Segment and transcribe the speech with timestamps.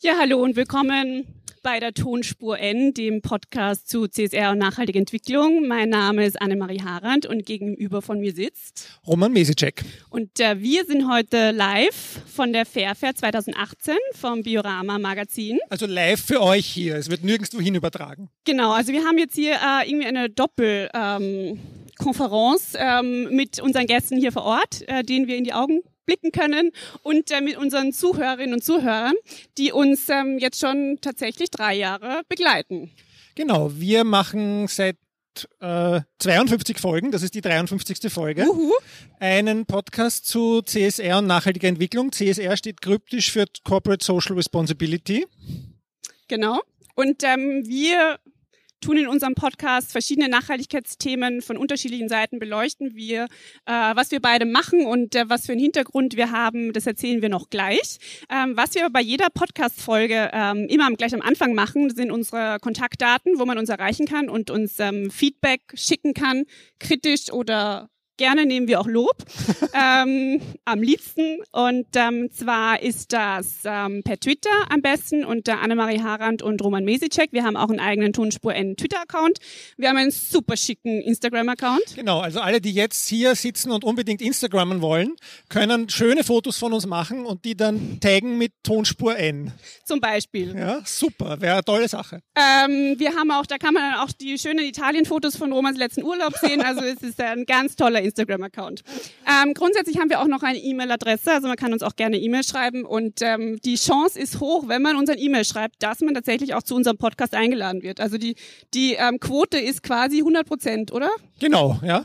[0.00, 1.26] Ja, hallo und willkommen
[1.64, 5.66] bei der Tonspur N, dem Podcast zu CSR und nachhaltiger Entwicklung.
[5.66, 9.84] Mein Name ist Annemarie Harand und gegenüber von mir sitzt Roman Mesicek.
[10.08, 15.58] Und äh, wir sind heute live von der Fairfair 2018 vom Biorama Magazin.
[15.68, 16.94] Also live für euch hier.
[16.94, 18.30] Es wird nirgendwo hin übertragen.
[18.44, 21.58] Genau, also wir haben jetzt hier äh, irgendwie eine Doppel ähm,
[21.98, 26.32] Konferenz ähm, mit unseren Gästen hier vor Ort, äh, denen wir in die Augen blicken
[26.32, 26.72] können
[27.02, 29.14] und äh, mit unseren Zuhörerinnen und Zuhörern,
[29.58, 32.90] die uns ähm, jetzt schon tatsächlich drei Jahre begleiten.
[33.34, 34.96] Genau, wir machen seit
[35.60, 38.10] äh, 52 Folgen, das ist die 53.
[38.10, 38.72] Folge, Uhu.
[39.20, 42.10] einen Podcast zu CSR und nachhaltiger Entwicklung.
[42.10, 45.26] CSR steht kryptisch für Corporate Social Responsibility.
[46.26, 46.60] Genau.
[46.94, 48.18] Und ähm, wir
[48.80, 52.94] tun in unserem Podcast verschiedene Nachhaltigkeitsthemen von unterschiedlichen Seiten beleuchten.
[52.94, 53.24] Wir,
[53.66, 57.22] äh, was wir beide machen und äh, was für einen Hintergrund wir haben, das erzählen
[57.22, 57.98] wir noch gleich.
[58.30, 63.38] Ähm, was wir bei jeder Podcast-Folge ähm, immer gleich am Anfang machen, sind unsere Kontaktdaten,
[63.38, 66.44] wo man uns erreichen kann und uns ähm, Feedback schicken kann,
[66.78, 69.16] kritisch oder Gerne nehmen wir auch Lob,
[69.72, 71.38] ähm, am liebsten.
[71.52, 76.84] Und ähm, zwar ist das ähm, per Twitter am besten unter Annemarie Harand und Roman
[76.84, 77.32] Mesicek.
[77.32, 79.38] Wir haben auch einen eigenen Tonspur N Twitter-Account.
[79.76, 81.94] Wir haben einen super schicken Instagram-Account.
[81.94, 85.14] Genau, also alle, die jetzt hier sitzen und unbedingt Instagrammen wollen,
[85.48, 89.52] können schöne Fotos von uns machen und die dann taggen mit Tonspur N.
[89.84, 90.56] Zum Beispiel.
[90.56, 92.20] Ja, super, wäre eine tolle Sache.
[92.34, 96.02] Ähm, wir haben auch, da kann man dann auch die schönen Italien-Fotos von Romans letzten
[96.02, 96.62] Urlaub sehen.
[96.62, 98.82] Also es ist ein ganz toller Instagram-Account.
[99.26, 102.44] Ähm, grundsätzlich haben wir auch noch eine E-Mail-Adresse, also man kann uns auch gerne E-Mail
[102.44, 106.14] schreiben und ähm, die Chance ist hoch, wenn man uns ein E-Mail schreibt, dass man
[106.14, 108.00] tatsächlich auch zu unserem Podcast eingeladen wird.
[108.00, 108.36] Also die,
[108.74, 111.10] die ähm, Quote ist quasi 100 Prozent, oder?
[111.38, 112.04] Genau, ja.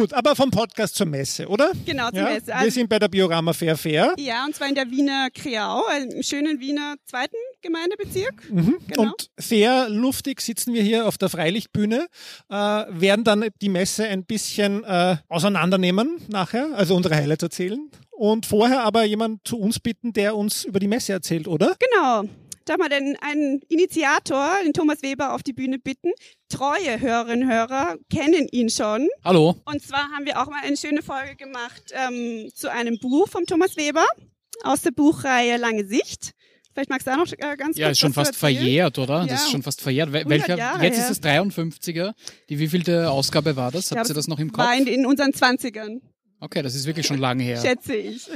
[0.00, 1.72] Gut, aber vom Podcast zur Messe, oder?
[1.84, 2.30] Genau, zur ja?
[2.30, 2.54] Messe.
[2.54, 4.14] Also, wir sind bei der Biorama Fair Fair.
[4.18, 8.50] Ja, und zwar in der Wiener Kreau, im schönen Wiener zweiten Gemeindebezirk.
[8.50, 8.78] Mhm.
[8.88, 9.02] Genau.
[9.02, 12.06] Und sehr luftig sitzen wir hier auf der Freilichtbühne,
[12.48, 17.90] äh, werden dann die Messe ein bisschen äh, auseinandernehmen nachher, also unsere Highlights erzählen.
[18.10, 21.76] Und vorher aber jemand zu uns bitten, der uns über die Messe erzählt, oder?
[21.78, 22.24] Genau
[22.70, 26.12] darf mal den einen Initiator, den Thomas Weber, auf die Bühne bitten.
[26.48, 29.08] Treue Hörerinnen und Hörer kennen ihn schon.
[29.24, 29.60] Hallo.
[29.64, 33.44] Und zwar haben wir auch mal eine schöne Folge gemacht ähm, zu einem Buch vom
[33.46, 34.06] Thomas Weber
[34.62, 36.32] aus der Buchreihe Lange Sicht.
[36.72, 39.22] Vielleicht magst du auch noch äh, ganz Ja, kurz ist schon fast verjährt, oder?
[39.22, 39.26] Ja.
[39.26, 40.12] Das ist schon fast verjährt.
[40.12, 41.10] Welcher, Jahre jetzt her.
[41.10, 42.14] ist es 53er.
[42.48, 43.90] Die wievielte Ausgabe war das?
[43.90, 44.64] Habt ihr das noch im Kopf?
[44.64, 46.00] War in, unseren Zwanzigern,
[46.42, 47.60] Okay, das ist wirklich schon lange her.
[47.60, 48.30] schätze ich.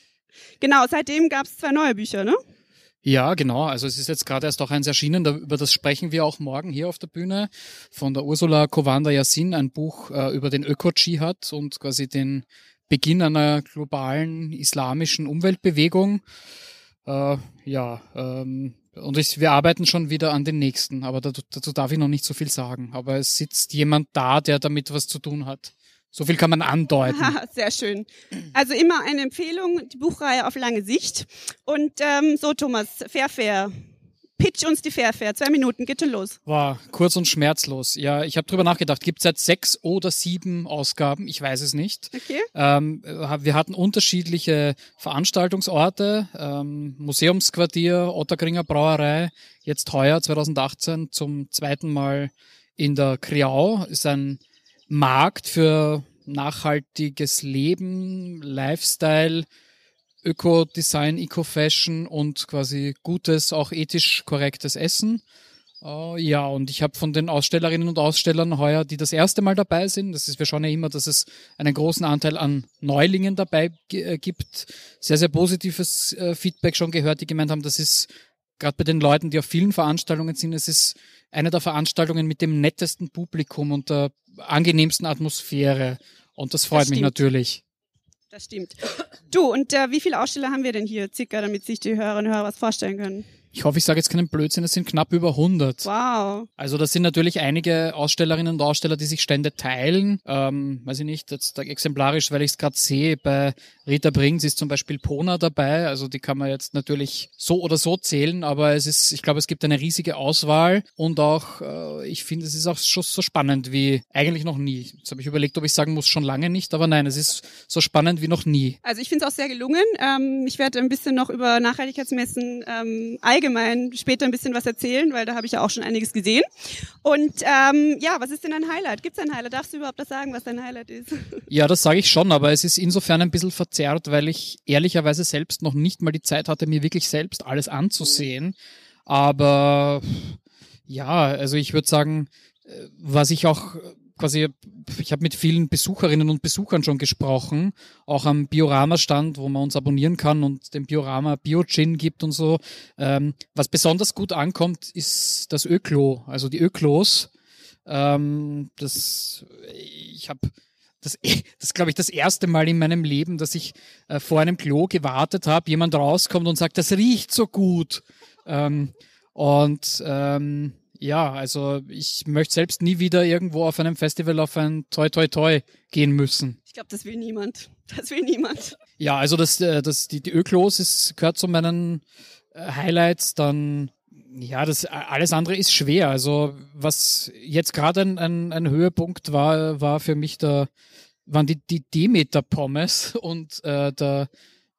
[0.60, 2.34] genau, seitdem gab es zwei neue Bücher, ne?
[3.08, 3.64] Ja, genau.
[3.64, 6.70] Also es ist jetzt gerade erst auch eins erschienen, über das sprechen wir auch morgen
[6.70, 7.48] hier auf der Bühne
[7.90, 12.44] von der Ursula Kowanda Yassin, ein Buch äh, über den Öko-Dschihad und quasi den
[12.90, 16.20] Beginn einer globalen islamischen Umweltbewegung.
[17.06, 21.72] Äh, ja, ähm, und ich, wir arbeiten schon wieder an den nächsten, aber dazu, dazu
[21.72, 22.90] darf ich noch nicht so viel sagen.
[22.92, 25.72] Aber es sitzt jemand da, der damit was zu tun hat.
[26.10, 27.20] So viel kann man andeuten.
[27.20, 28.06] Haha, Sehr schön.
[28.52, 31.26] Also immer eine Empfehlung, die Buchreihe auf lange Sicht.
[31.64, 33.70] Und ähm, so, Thomas, Fair Fair.
[34.38, 35.34] Pitch uns die Fair Fair.
[35.34, 36.40] Zwei Minuten, geht schon los.
[36.44, 37.96] War kurz und schmerzlos.
[37.96, 39.02] Ja, ich habe drüber nachgedacht.
[39.02, 41.26] Gibt es seit sechs oder sieben Ausgaben?
[41.26, 42.10] Ich weiß es nicht.
[42.14, 42.40] Okay.
[42.54, 49.30] Ähm, wir hatten unterschiedliche Veranstaltungsorte, ähm, Museumsquartier, Ottergringer Brauerei,
[49.62, 52.30] jetzt heuer 2018 zum zweiten Mal
[52.76, 53.84] in der Kriau.
[53.86, 54.38] Ist ein
[54.88, 59.44] Markt für nachhaltiges Leben, Lifestyle,
[60.24, 65.22] Öko-Design, Eco-Fashion und quasi gutes, auch ethisch korrektes Essen.
[65.82, 69.54] Äh, ja, und ich habe von den Ausstellerinnen und Ausstellern heuer, die das erste Mal
[69.54, 71.24] dabei sind, das ist, wir schauen ja immer, dass es
[71.56, 74.66] einen großen Anteil an Neulingen dabei äh, gibt,
[75.00, 78.08] sehr, sehr positives äh, Feedback schon gehört, die gemeint haben, das ist
[78.58, 80.96] gerade bei den Leuten, die auf vielen Veranstaltungen sind, es ist
[81.30, 85.98] eine der Veranstaltungen mit dem nettesten Publikum und der angenehmsten Atmosphäre.
[86.34, 87.64] Und das freut Das mich natürlich.
[88.30, 88.74] Das stimmt.
[89.30, 92.30] Du, und äh, wie viele Aussteller haben wir denn hier circa, damit sich die Hörerinnen
[92.30, 93.24] und Hörer was vorstellen können?
[93.58, 95.84] Ich hoffe, ich sage jetzt keinen Blödsinn, es sind knapp über 100.
[95.84, 96.46] Wow.
[96.56, 100.20] Also das sind natürlich einige Ausstellerinnen und Aussteller, die sich Stände teilen.
[100.26, 103.54] Ähm, weiß ich nicht, jetzt exemplarisch, weil ich es gerade sehe, bei
[103.84, 105.88] Rita Brings ist zum Beispiel Pona dabei.
[105.88, 109.40] Also die kann man jetzt natürlich so oder so zählen, aber es ist, ich glaube,
[109.40, 113.22] es gibt eine riesige Auswahl und auch, äh, ich finde, es ist auch schon so
[113.22, 114.92] spannend wie eigentlich noch nie.
[114.96, 117.42] Jetzt habe ich überlegt, ob ich sagen muss, schon lange nicht, aber nein, es ist
[117.66, 118.78] so spannend wie noch nie.
[118.84, 119.82] Also ich finde es auch sehr gelungen.
[119.98, 123.47] Ähm, ich werde ein bisschen noch über Nachhaltigkeitsmessen ähm, allgemein
[123.94, 126.42] später ein bisschen was erzählen, weil da habe ich ja auch schon einiges gesehen.
[127.02, 129.02] Und ähm, ja, was ist denn ein Highlight?
[129.02, 129.52] Gibt es ein Highlight?
[129.52, 131.08] Darfst du überhaupt das sagen, was dein Highlight ist?
[131.50, 135.24] Ja, das sage ich schon, aber es ist insofern ein bisschen verzerrt, weil ich ehrlicherweise
[135.24, 138.54] selbst noch nicht mal die Zeit hatte, mir wirklich selbst alles anzusehen.
[139.06, 140.02] Aber
[140.86, 142.28] ja, also ich würde sagen,
[142.64, 143.78] äh, was ich auch äh,
[144.18, 144.48] quasi,
[144.98, 147.72] ich habe mit vielen Besucherinnen und Besuchern schon gesprochen,
[148.06, 152.58] auch am Biorama-Stand, wo man uns abonnieren kann und den Biorama Bio-Gin gibt und so.
[152.98, 157.30] Ähm, was besonders gut ankommt, ist das Öklo, also die Öklos.
[157.86, 160.40] Ähm, das, ich habe
[161.00, 161.18] das,
[161.60, 163.72] das glaube ich, das erste Mal in meinem Leben, dass ich
[164.08, 168.02] äh, vor einem Klo gewartet habe, jemand rauskommt und sagt, das riecht so gut.
[168.46, 168.94] Ähm,
[169.32, 174.84] und ähm, Ja, also ich möchte selbst nie wieder irgendwo auf einem Festival auf ein
[174.90, 175.60] Toi Toi Toi
[175.92, 176.60] gehen müssen.
[176.66, 177.70] Ich glaube, das will niemand.
[177.96, 178.76] Das will niemand.
[178.98, 182.02] Ja, also das, äh, das, die, die Öklos ist, gehört zu meinen
[182.52, 183.34] äh, Highlights.
[183.34, 183.92] Dann,
[184.34, 186.10] ja, das alles andere ist schwer.
[186.10, 190.68] Also was jetzt gerade ein, ein, ein Höhepunkt war, war für mich der,
[191.26, 194.28] waren die, die Demeter Pommes und äh, der,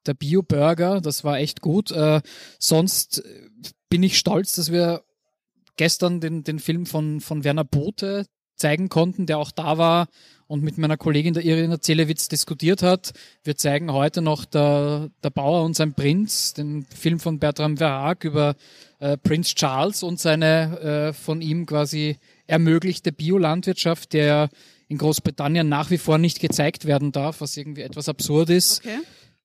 [0.04, 1.00] der Bio Burger.
[1.00, 1.90] Das war echt gut.
[1.90, 2.20] Äh,
[2.58, 3.22] sonst
[3.88, 5.02] bin ich stolz, dass wir
[5.80, 10.08] gestern den, den Film von, von Werner Bote zeigen konnten, der auch da war
[10.46, 13.12] und mit meiner Kollegin der Irina Zelewitz diskutiert hat.
[13.44, 18.24] Wir zeigen heute noch der, der Bauer und sein Prinz, den Film von Bertram Verhaag
[18.24, 18.56] über
[18.98, 24.50] äh, Prinz Charles und seine äh, von ihm quasi ermöglichte Biolandwirtschaft, der
[24.86, 28.84] in Großbritannien nach wie vor nicht gezeigt werden darf, was irgendwie etwas absurd ist.
[28.84, 28.98] Okay.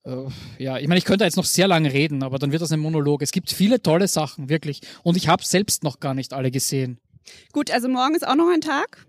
[0.06, 0.28] Äh,
[0.60, 2.80] ja, ich meine, ich könnte jetzt noch sehr lange reden, aber dann wird das ein
[2.80, 3.22] Monolog.
[3.22, 4.82] Es gibt viele tolle Sachen, wirklich.
[5.04, 7.00] Und ich habe selbst noch gar nicht alle gesehen.
[7.52, 9.06] Gut, also morgen ist auch noch ein Tag.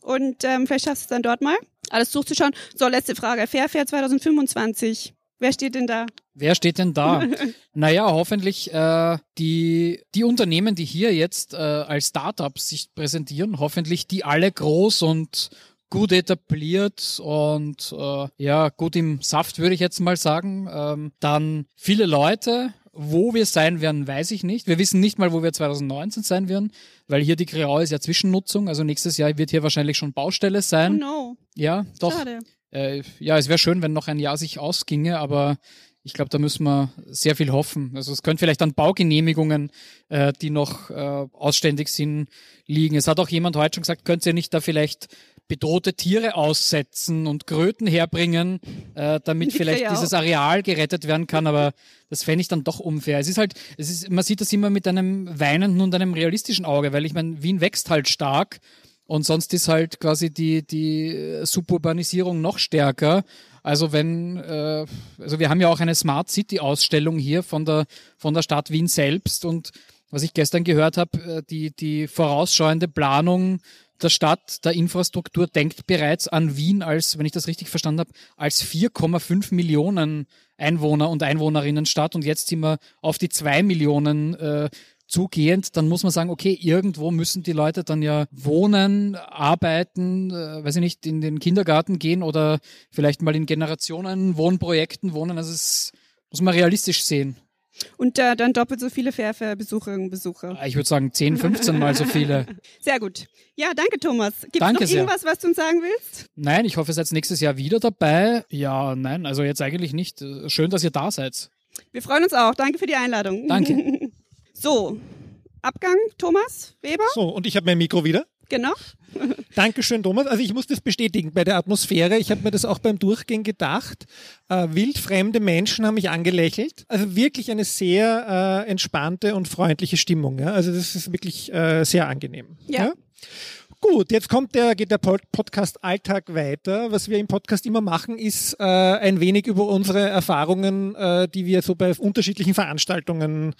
[0.00, 1.56] Und ähm, vielleicht schaffst du es dann dort mal,
[1.90, 2.52] alles durchzuschauen.
[2.74, 3.46] So, letzte Frage.
[3.46, 5.14] Fairfair 2025.
[5.40, 6.06] Wer steht denn da?
[6.34, 7.22] Wer steht denn da?
[7.74, 14.08] naja, hoffentlich äh, die, die Unternehmen, die hier jetzt äh, als Startups sich präsentieren, hoffentlich
[14.08, 15.50] die alle groß und
[15.90, 20.68] gut etabliert und äh, ja, gut im Saft, würde ich jetzt mal sagen.
[20.72, 22.72] Ähm, dann viele Leute.
[23.00, 24.66] Wo wir sein werden, weiß ich nicht.
[24.66, 26.72] Wir wissen nicht mal, wo wir 2019 sein werden,
[27.06, 28.66] weil hier die Kreau ist ja Zwischennutzung.
[28.68, 30.96] Also nächstes Jahr wird hier wahrscheinlich schon Baustelle Oh sein.
[30.96, 31.36] no.
[31.54, 32.10] Ja, doch.
[32.10, 32.40] Schade.
[32.72, 35.58] Äh, ja, es wäre schön, wenn noch ein Jahr sich ausginge, aber
[36.02, 37.92] ich glaube, da müssen wir sehr viel hoffen.
[37.94, 39.70] Also es könnte vielleicht an Baugenehmigungen,
[40.08, 40.94] äh, die noch äh,
[41.32, 42.28] ausständig sind,
[42.66, 42.96] liegen.
[42.96, 45.06] Es hat auch jemand heute schon gesagt, könnt ihr nicht da vielleicht
[45.48, 48.60] bedrohte Tiere aussetzen und Kröten herbringen,
[48.94, 51.72] äh, damit vielleicht dieses Areal gerettet werden kann, aber
[52.10, 53.18] das fände ich dann doch unfair.
[53.18, 56.64] Es ist halt, es ist, man sieht das immer mit einem weinenden und einem realistischen
[56.64, 58.60] Auge, weil ich meine, Wien wächst halt stark
[59.06, 63.24] und sonst ist halt quasi die, die Suburbanisierung noch stärker.
[63.62, 64.86] Also wenn, äh,
[65.18, 67.86] also wir haben ja auch eine Smart City Ausstellung hier von der,
[68.16, 69.70] von der Stadt Wien selbst und
[70.10, 73.60] was ich gestern gehört habe, äh, die, die vorausschauende Planung
[74.02, 78.10] der Stadt, der Infrastruktur denkt bereits an Wien als, wenn ich das richtig verstanden habe,
[78.36, 80.26] als 4,5 Millionen
[80.56, 84.70] Einwohner und Einwohnerinnen Stadt und jetzt sind wir auf die zwei Millionen äh,
[85.06, 90.62] zugehend, dann muss man sagen, okay, irgendwo müssen die Leute dann ja wohnen, arbeiten, äh,
[90.62, 92.58] weiß ich nicht, in den Kindergarten gehen oder
[92.90, 95.38] vielleicht mal in Generationen Wohnprojekten wohnen.
[95.38, 95.92] Also es
[96.30, 97.36] muss man realistisch sehen.
[97.96, 100.58] Und äh, dann doppelt so viele Fairfair-Besucherinnen und Besucher.
[100.64, 102.46] Ich würde sagen 10, 15 mal so viele.
[102.80, 103.26] Sehr gut.
[103.56, 104.34] Ja, danke, Thomas.
[104.52, 104.96] Gibt es noch sehr.
[104.98, 106.26] irgendwas, was du uns sagen willst?
[106.36, 108.44] Nein, ich hoffe, ihr seid nächstes Jahr wieder dabei.
[108.50, 110.24] Ja, nein, also jetzt eigentlich nicht.
[110.46, 111.50] Schön, dass ihr da seid.
[111.92, 112.54] Wir freuen uns auch.
[112.54, 113.48] Danke für die Einladung.
[113.48, 114.10] Danke.
[114.52, 114.98] so,
[115.62, 117.04] Abgang, Thomas Weber.
[117.14, 118.26] So, und ich habe mein Mikro wieder.
[118.48, 118.72] Genau.
[119.54, 120.26] Dankeschön, Thomas.
[120.26, 122.18] Also ich muss das bestätigen bei der Atmosphäre.
[122.18, 124.06] Ich habe mir das auch beim Durchgehen gedacht.
[124.48, 126.84] Äh, wildfremde Menschen haben mich angelächelt.
[126.88, 130.38] Also wirklich eine sehr äh, entspannte und freundliche Stimmung.
[130.38, 130.52] Ja?
[130.52, 132.56] Also das ist wirklich äh, sehr angenehm.
[132.68, 132.92] Ja.
[133.80, 136.90] Gut, jetzt kommt der, geht der Pod- Podcast Alltag weiter.
[136.90, 141.46] Was wir im Podcast immer machen, ist äh, ein wenig über unsere Erfahrungen, äh, die
[141.46, 143.54] wir so bei unterschiedlichen Veranstaltungen,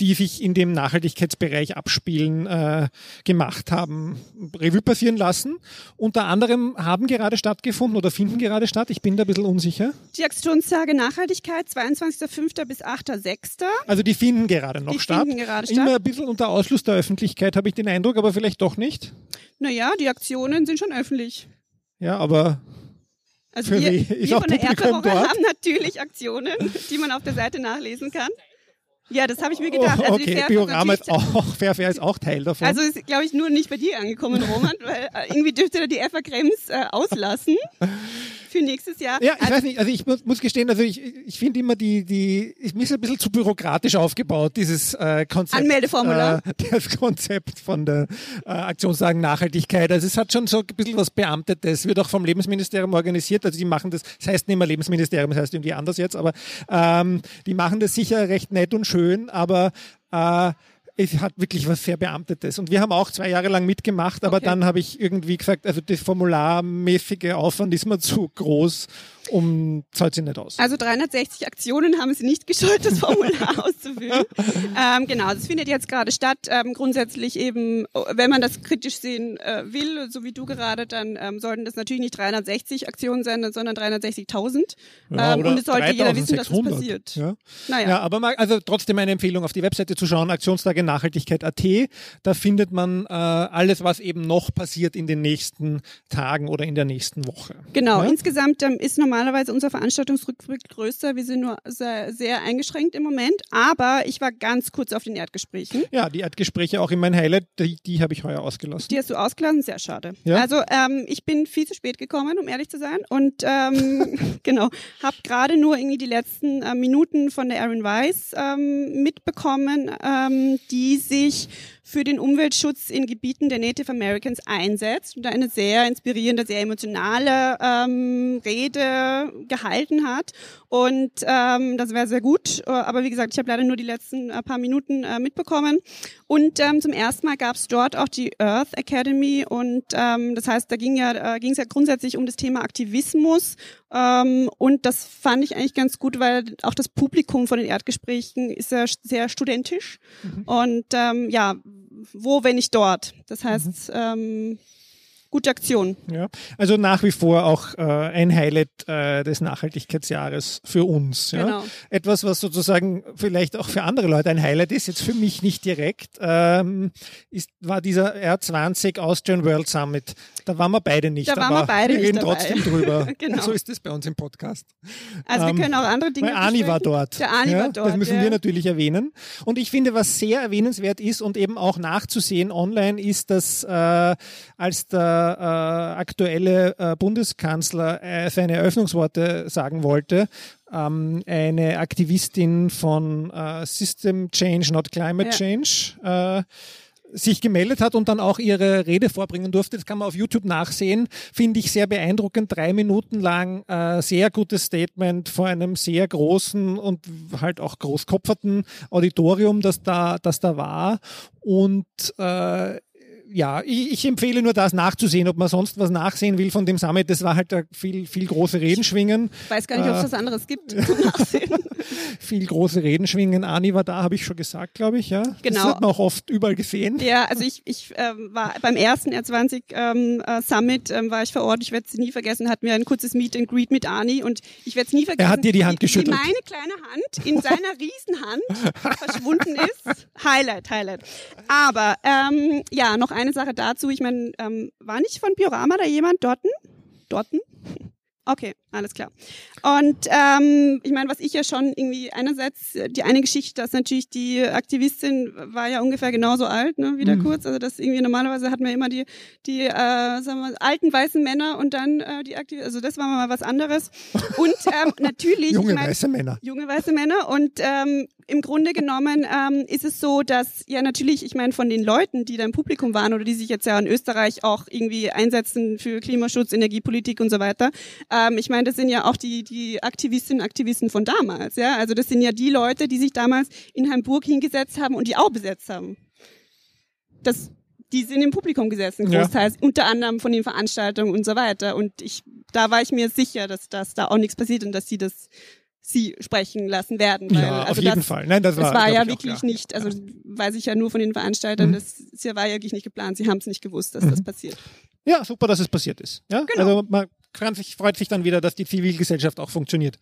[0.00, 2.88] die sich in dem Nachhaltigkeitsbereich abspielen, äh,
[3.24, 4.20] gemacht haben,
[4.56, 5.56] Revue passieren lassen.
[5.96, 8.90] Unter anderem haben gerade stattgefunden oder finden gerade statt.
[8.90, 9.92] Ich bin da ein bisschen unsicher.
[10.16, 12.64] Die Aktionstage Nachhaltigkeit, 22.05.
[12.64, 13.62] bis 8.06.
[13.86, 15.20] Also die finden gerade noch Die statt.
[15.26, 15.96] finden gerade Immer statt.
[15.96, 19.12] ein bisschen unter Ausschluss der Öffentlichkeit, habe ich den Eindruck, aber vielleicht doch nicht.
[19.60, 21.46] Naja, die Aktionen sind schon öffentlich.
[22.00, 22.60] Ja, aber
[23.52, 26.52] Also wir, wir von der Erdbeerwoche haben natürlich Aktionen,
[26.90, 28.28] die man auf der Seite nachlesen kann.
[29.10, 29.98] Ja, das habe ich mir gedacht.
[30.00, 32.66] Oh, Also okay, Biorama ist auch, Fairfair ist auch Teil davon.
[32.66, 35.86] Also ist, glaube ich, nur nicht bei dir angekommen, Roman, weil äh, irgendwie dürfte er
[35.86, 37.56] die Eva Krems äh, auslassen
[38.54, 39.20] für nächstes Jahr.
[39.20, 41.74] ja, ich also, weiß nicht, also ich muss, muss gestehen, also ich, ich finde immer
[41.74, 45.60] die, die, ich ist ein bisschen zu bürokratisch aufgebaut, dieses äh, Konzept.
[45.60, 46.40] Anmeldeformular?
[46.46, 48.06] Äh, das Konzept von der
[48.46, 49.90] äh, Aktionstagen Nachhaltigkeit.
[49.90, 53.58] Also es hat schon so ein bisschen was Beamtetes, wird auch vom Lebensministerium organisiert, also
[53.58, 56.32] die machen das, das heißt nicht mehr Lebensministerium, das heißt irgendwie anders jetzt, aber
[56.68, 59.72] ähm, die machen das sicher recht nett und schön, aber
[60.12, 60.52] äh,
[60.96, 62.58] es hat wirklich was sehr Beamtetes.
[62.58, 64.44] Und wir haben auch zwei Jahre lang mitgemacht, aber Okay.
[64.46, 68.86] dann habe ich irgendwie gesagt, also das formularmäßige Aufwand ist mir zu groß,
[69.30, 70.58] um zahlt sich nicht aus.
[70.58, 74.24] also 360 Aktionen haben sie nicht gescheut, das Formular auszufüllen.
[74.76, 76.38] ähm, genau, das findet jetzt gerade statt.
[76.48, 81.16] Ähm, grundsätzlich eben, wenn man das kritisch sehen äh, will, so wie du gerade, dann
[81.20, 84.62] ähm, sollten das natürlich nicht 360 Aktionen sein, sondern 360.000.
[85.10, 86.72] Ja, ähm, und es sollte jeder wissen, dass es 3600.
[86.74, 87.16] passiert.
[87.16, 87.34] Ja.
[87.68, 87.88] Naja.
[87.88, 91.62] Ja, aber mal, also trotzdem eine Empfehlung, auf die Webseite zu schauen, Aktionstage Nachhaltigkeit.at.
[92.22, 96.74] Da findet man äh, alles, was eben noch passiert in den nächsten Tagen oder in
[96.74, 97.54] der nächsten Woche.
[97.72, 98.08] Genau, Ja?
[98.08, 101.14] insgesamt ähm, ist normalerweise unser Veranstaltungsrückblick größer.
[101.14, 105.14] Wir sind nur sehr, sehr eingeschränkt im Moment, aber ich war ganz kurz auf den
[105.14, 105.84] Erdgesprächen.
[105.92, 108.88] Ja, die Erdgespräche auch in mein Highlight, die, die habe ich heuer ausgelassen.
[108.90, 110.14] Die hast du ausgelassen, sehr schade.
[110.24, 110.40] Ja?
[110.40, 112.98] Also ähm, ich bin viel zu spät gekommen, um ehrlich zu sein.
[113.08, 114.68] Und ähm, genau,
[115.00, 120.58] habe gerade nur irgendwie die letzten äh, Minuten von der Erin Weiss ähm, mitbekommen, ähm,
[120.72, 121.48] die sich
[121.86, 126.62] für den Umweltschutz in Gebieten der Native Americans einsetzt und da eine sehr inspirierende, sehr
[126.62, 130.32] emotionale ähm, Rede gehalten hat.
[130.68, 132.66] Und ähm, das wäre sehr gut.
[132.66, 135.78] Aber wie gesagt, ich habe leider nur die letzten äh, paar Minuten äh, mitbekommen.
[136.26, 140.48] Und ähm, zum ersten Mal gab es dort auch die Earth Academy und ähm, das
[140.48, 143.56] heißt, da ging ja äh, ging es ja grundsätzlich um das Thema Aktivismus
[143.92, 148.50] ähm, und das fand ich eigentlich ganz gut, weil auch das Publikum von den Erdgesprächen
[148.50, 149.98] ist ja sehr studentisch
[150.46, 151.54] und ähm, ja,
[152.12, 153.14] wo wenn nicht dort.
[153.26, 154.58] Das heißt, ähm,
[155.34, 155.96] gute Aktion.
[156.08, 161.32] Ja, also nach wie vor auch äh, ein Highlight äh, des Nachhaltigkeitsjahres für uns.
[161.32, 161.44] Ja?
[161.44, 161.64] Genau.
[161.90, 165.64] Etwas, was sozusagen vielleicht auch für andere Leute ein Highlight ist, jetzt für mich nicht
[165.64, 166.92] direkt, ähm,
[167.32, 170.14] ist, war dieser R20 Austrian World Summit.
[170.44, 172.34] Da waren wir beide nicht, Da waren wir beide wir nicht reden dabei.
[172.34, 173.08] trotzdem drüber.
[173.18, 173.42] Genau.
[173.42, 174.66] So ist es bei uns im Podcast.
[175.26, 177.18] Also Ähm, wir können auch andere Dinge Weil Ani war dort.
[177.18, 177.88] Der Ani ja, war dort.
[177.88, 178.22] Das müssen ja.
[178.22, 179.12] wir natürlich erwähnen.
[179.44, 184.16] Und ich finde, was sehr erwähnenswert ist und eben auch nachzusehen online, ist, dass äh,
[184.56, 190.28] als der aktuelle äh, Bundeskanzler äh, seine Eröffnungsworte sagen wollte,
[190.72, 195.36] ähm, eine Aktivistin von äh, System Change, not Climate Ja.
[195.36, 196.42] Change, äh,
[197.16, 199.76] sich gemeldet hat und dann auch ihre Rede vorbringen durfte.
[199.76, 201.06] Das kann man auf YouTube nachsehen.
[201.32, 202.54] Finde ich sehr beeindruckend.
[202.54, 207.06] Drei Minuten lang äh, sehr gutes Statement vor einem sehr großen und
[207.40, 210.98] halt auch großkopferten Auditorium, das da, das da war.
[211.40, 211.86] Und
[212.18, 212.80] äh,
[213.34, 216.78] ja, ich, ich empfehle nur das nachzusehen, ob man sonst was nachsehen will von dem
[216.78, 217.10] Summit.
[217.10, 219.28] Das war halt da viel, viel große Reden schwingen.
[219.44, 221.50] Ich weiß gar nicht, ob es Äh, was anderes gibt zum Nachsehen.
[222.18, 223.44] Viel große Reden schwingen.
[223.44, 225.22] Ani war da, habe ich schon gesagt, glaube ich, ja.
[225.22, 225.64] Das Genau.
[225.64, 226.98] hat man auch oft überall gesehen.
[226.98, 231.32] Ja, also ich, ich ähm, war beim ersten R20 ähm, äh, Summit ähm, war ich
[231.32, 231.58] vor Ort.
[231.62, 232.48] Ich werde es nie vergessen.
[232.48, 235.28] Hatten wir ein kurzes Meet and Greet mit Ani und ich werde es nie vergessen.
[235.28, 236.16] hat dir die Hand geschüttelt.
[236.16, 240.06] Wie meine kleine Hand in seiner Riesenhand verschwunden ist.
[240.24, 241.00] Highlight, Highlight.
[241.48, 243.90] Aber ähm, ja, noch eine Sache dazu.
[243.90, 246.48] Ich meine, ähm, war nicht von Biorama da jemand dorten?
[247.08, 247.40] Dorten?
[248.26, 249.10] Okay, alles klar.
[249.62, 253.72] Und ähm, ich meine, was ich ja schon irgendwie einerseits äh, die eine Geschichte, dass
[253.72, 257.44] natürlich die Aktivistin war ja ungefähr genauso alt, ne, wieder kurz.
[257.44, 259.04] Also das irgendwie normalerweise hatten wir immer die
[259.44, 259.70] die äh,
[260.22, 262.66] sagen wir, alten weißen Männer und dann äh, die Aktivisten.
[262.66, 263.90] Also das war mal was anderes.
[264.38, 266.38] Und ähm, natürlich, Junge ich mein, weiße Männer.
[266.40, 271.24] junge weiße Männer und ähm, im Grunde genommen ähm, ist es so, dass ja natürlich,
[271.24, 273.78] ich meine, von den Leuten, die da im Publikum waren oder die sich jetzt ja
[273.78, 277.70] in Österreich auch irgendwie einsetzen für Klimaschutz, Energiepolitik und so weiter,
[278.10, 281.76] ähm, ich meine, das sind ja auch die, die Aktivistinnen und Aktivisten von damals, ja.
[281.76, 285.16] Also das sind ja die Leute, die sich damals in Hamburg hingesetzt haben und die
[285.16, 285.96] auch besetzt haben.
[287.22, 287.50] Das,
[287.92, 289.20] die sind im Publikum gesessen, Ja.
[289.20, 291.76] großteils, unter anderem von den Veranstaltungen und so weiter.
[291.76, 294.88] Und ich, da war ich mir sicher, dass, dass da auch nichts passiert und dass
[294.88, 295.28] sie das
[295.86, 297.30] sie sprechen lassen werden.
[297.30, 298.26] Weil, Ja, auf also jeden das, Fall.
[298.26, 299.44] Nein, das das war, war, glaub ja wirklich klar.
[299.44, 299.90] nicht, also
[300.24, 301.74] weiß ich ja nur von den Veranstaltern, Mhm.
[301.74, 303.18] das ja, war ja wirklich nicht geplant.
[303.18, 304.56] Sie haben es nicht gewusst, dass das passiert.
[305.06, 306.22] Ja, super, dass es passiert ist.
[306.32, 306.44] Ja?
[306.44, 306.60] Genau.
[306.78, 309.98] Also man kann sich, freut sich dann wieder, dass die Zivilgesellschaft auch funktioniert.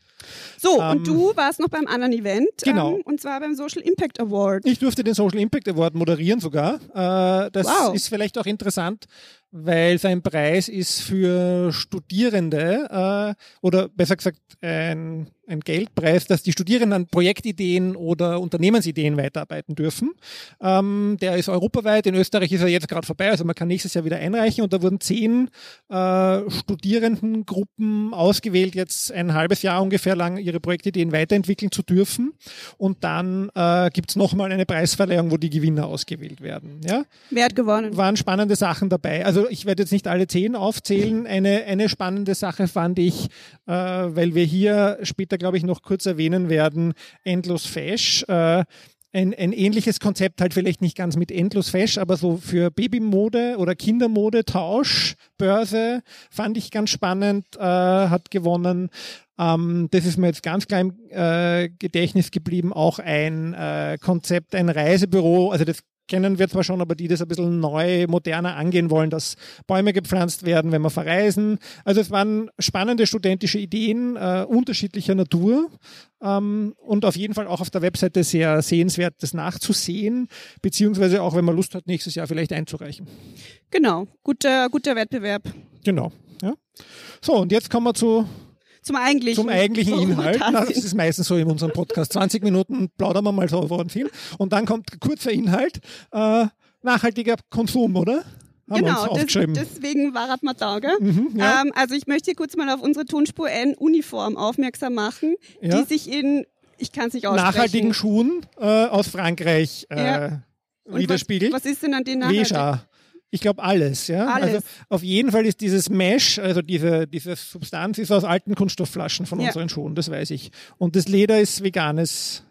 [0.59, 2.97] So, Ähm, und du warst noch beim anderen Event, Genau.
[2.97, 4.64] ähm, und zwar beim Social Impact Award.
[4.66, 6.75] Ich durfte den Social Impact Award moderieren sogar.
[6.95, 7.95] Äh, das Wow.
[7.95, 9.07] ist vielleicht auch interessant,
[9.51, 16.43] weil es ein Preis ist für Studierende äh, oder besser gesagt ein, ein Geldpreis, dass
[16.43, 20.12] die Studierenden an Projektideen oder Unternehmensideen weiterarbeiten dürfen.
[20.61, 23.95] Ähm, der ist europaweit, in Österreich ist er jetzt gerade vorbei, also man kann nächstes
[23.95, 25.51] Jahr wieder einreichen und da wurden zehn
[25.88, 32.33] äh, Studierendengruppen ausgewählt, jetzt ein halbes Jahr ungefähr lang ihre Projektideen weiterentwickeln zu dürfen
[32.77, 36.81] und dann äh, gibt's noch nochmal eine Preisverleihung, wo die Gewinner ausgewählt werden.
[36.88, 37.05] Ja?
[37.31, 37.97] Wer hat gewonnen?
[37.97, 39.27] waren spannende Sachen dabei.
[39.27, 41.27] Also ich werde jetzt nicht alle zehn aufzählen.
[41.27, 43.27] Eine, eine spannende Sache fand ich,
[43.67, 48.25] äh, weil wir hier später, glaube ich, noch kurz erwähnen werden, Endlos Fesch.
[48.29, 48.65] Äh,
[49.13, 53.57] ein, ein ähnliches Konzept, halt vielleicht nicht ganz mit Endlos Fesch, aber so für Babymode
[53.59, 58.89] oder Kindermode, Tausch, Börse, fand ich ganz spannend, äh, hat gewonnen.
[59.39, 62.73] Ähm, das ist mir jetzt ganz klein äh, Gedächtnis geblieben.
[62.73, 67.23] Auch ein äh, Konzept, ein Reisebüro, also das kennen wir zwar schon, aber die das
[67.23, 69.37] ein bisschen neu, moderner angehen wollen, dass
[69.67, 71.59] Bäume gepflanzt werden, wenn wir verreisen.
[71.85, 75.71] Also es waren spannende studentische Ideen äh, unterschiedlicher Natur
[76.23, 80.29] ähm, und auf jeden Fall auch auf der Webseite sehr sehenswert, das nachzusehen,
[80.61, 83.07] beziehungsweise auch, wenn man Lust hat, nächstes Jahr vielleicht einzureichen.
[83.71, 85.43] Genau, guter, guter Wettbewerb.
[85.85, 86.12] Genau.
[86.43, 86.55] Ja.
[87.21, 88.27] So, und jetzt kommen wir zu
[88.83, 90.40] zum eigentlichen, zum eigentlichen Inhalt.
[90.40, 92.12] Na, das ist meistens so in unserem Podcast.
[92.12, 95.81] 20 Minuten plaudern wir mal so vor viel und dann kommt kurzer Inhalt.
[96.11, 96.47] Äh,
[96.83, 98.25] nachhaltiger Konsum, oder?
[98.71, 100.79] Haben genau, das, deswegen war man da.
[100.79, 100.97] Gell?
[101.01, 101.62] Mhm, ja.
[101.62, 105.81] ähm, also ich möchte hier kurz mal auf unsere Tonspur N-Uniform aufmerksam machen, ja.
[105.81, 106.47] die sich in,
[106.79, 107.55] ich kann es nicht aussprechen.
[107.55, 110.42] Nachhaltigen Schuhen äh, aus Frankreich äh, ja.
[110.87, 111.53] widerspiegelt.
[111.53, 112.83] Was, was, ist denn an den nachhaltig?
[113.35, 114.27] Ich glaube alles, ja.
[114.27, 114.55] Alles.
[114.57, 119.25] Also auf jeden Fall ist dieses Mesh, also diese, diese Substanz ist aus alten Kunststoffflaschen
[119.25, 119.47] von ja.
[119.47, 120.51] unseren Schuhen, das weiß ich.
[120.77, 122.45] Und das Leder ist veganes,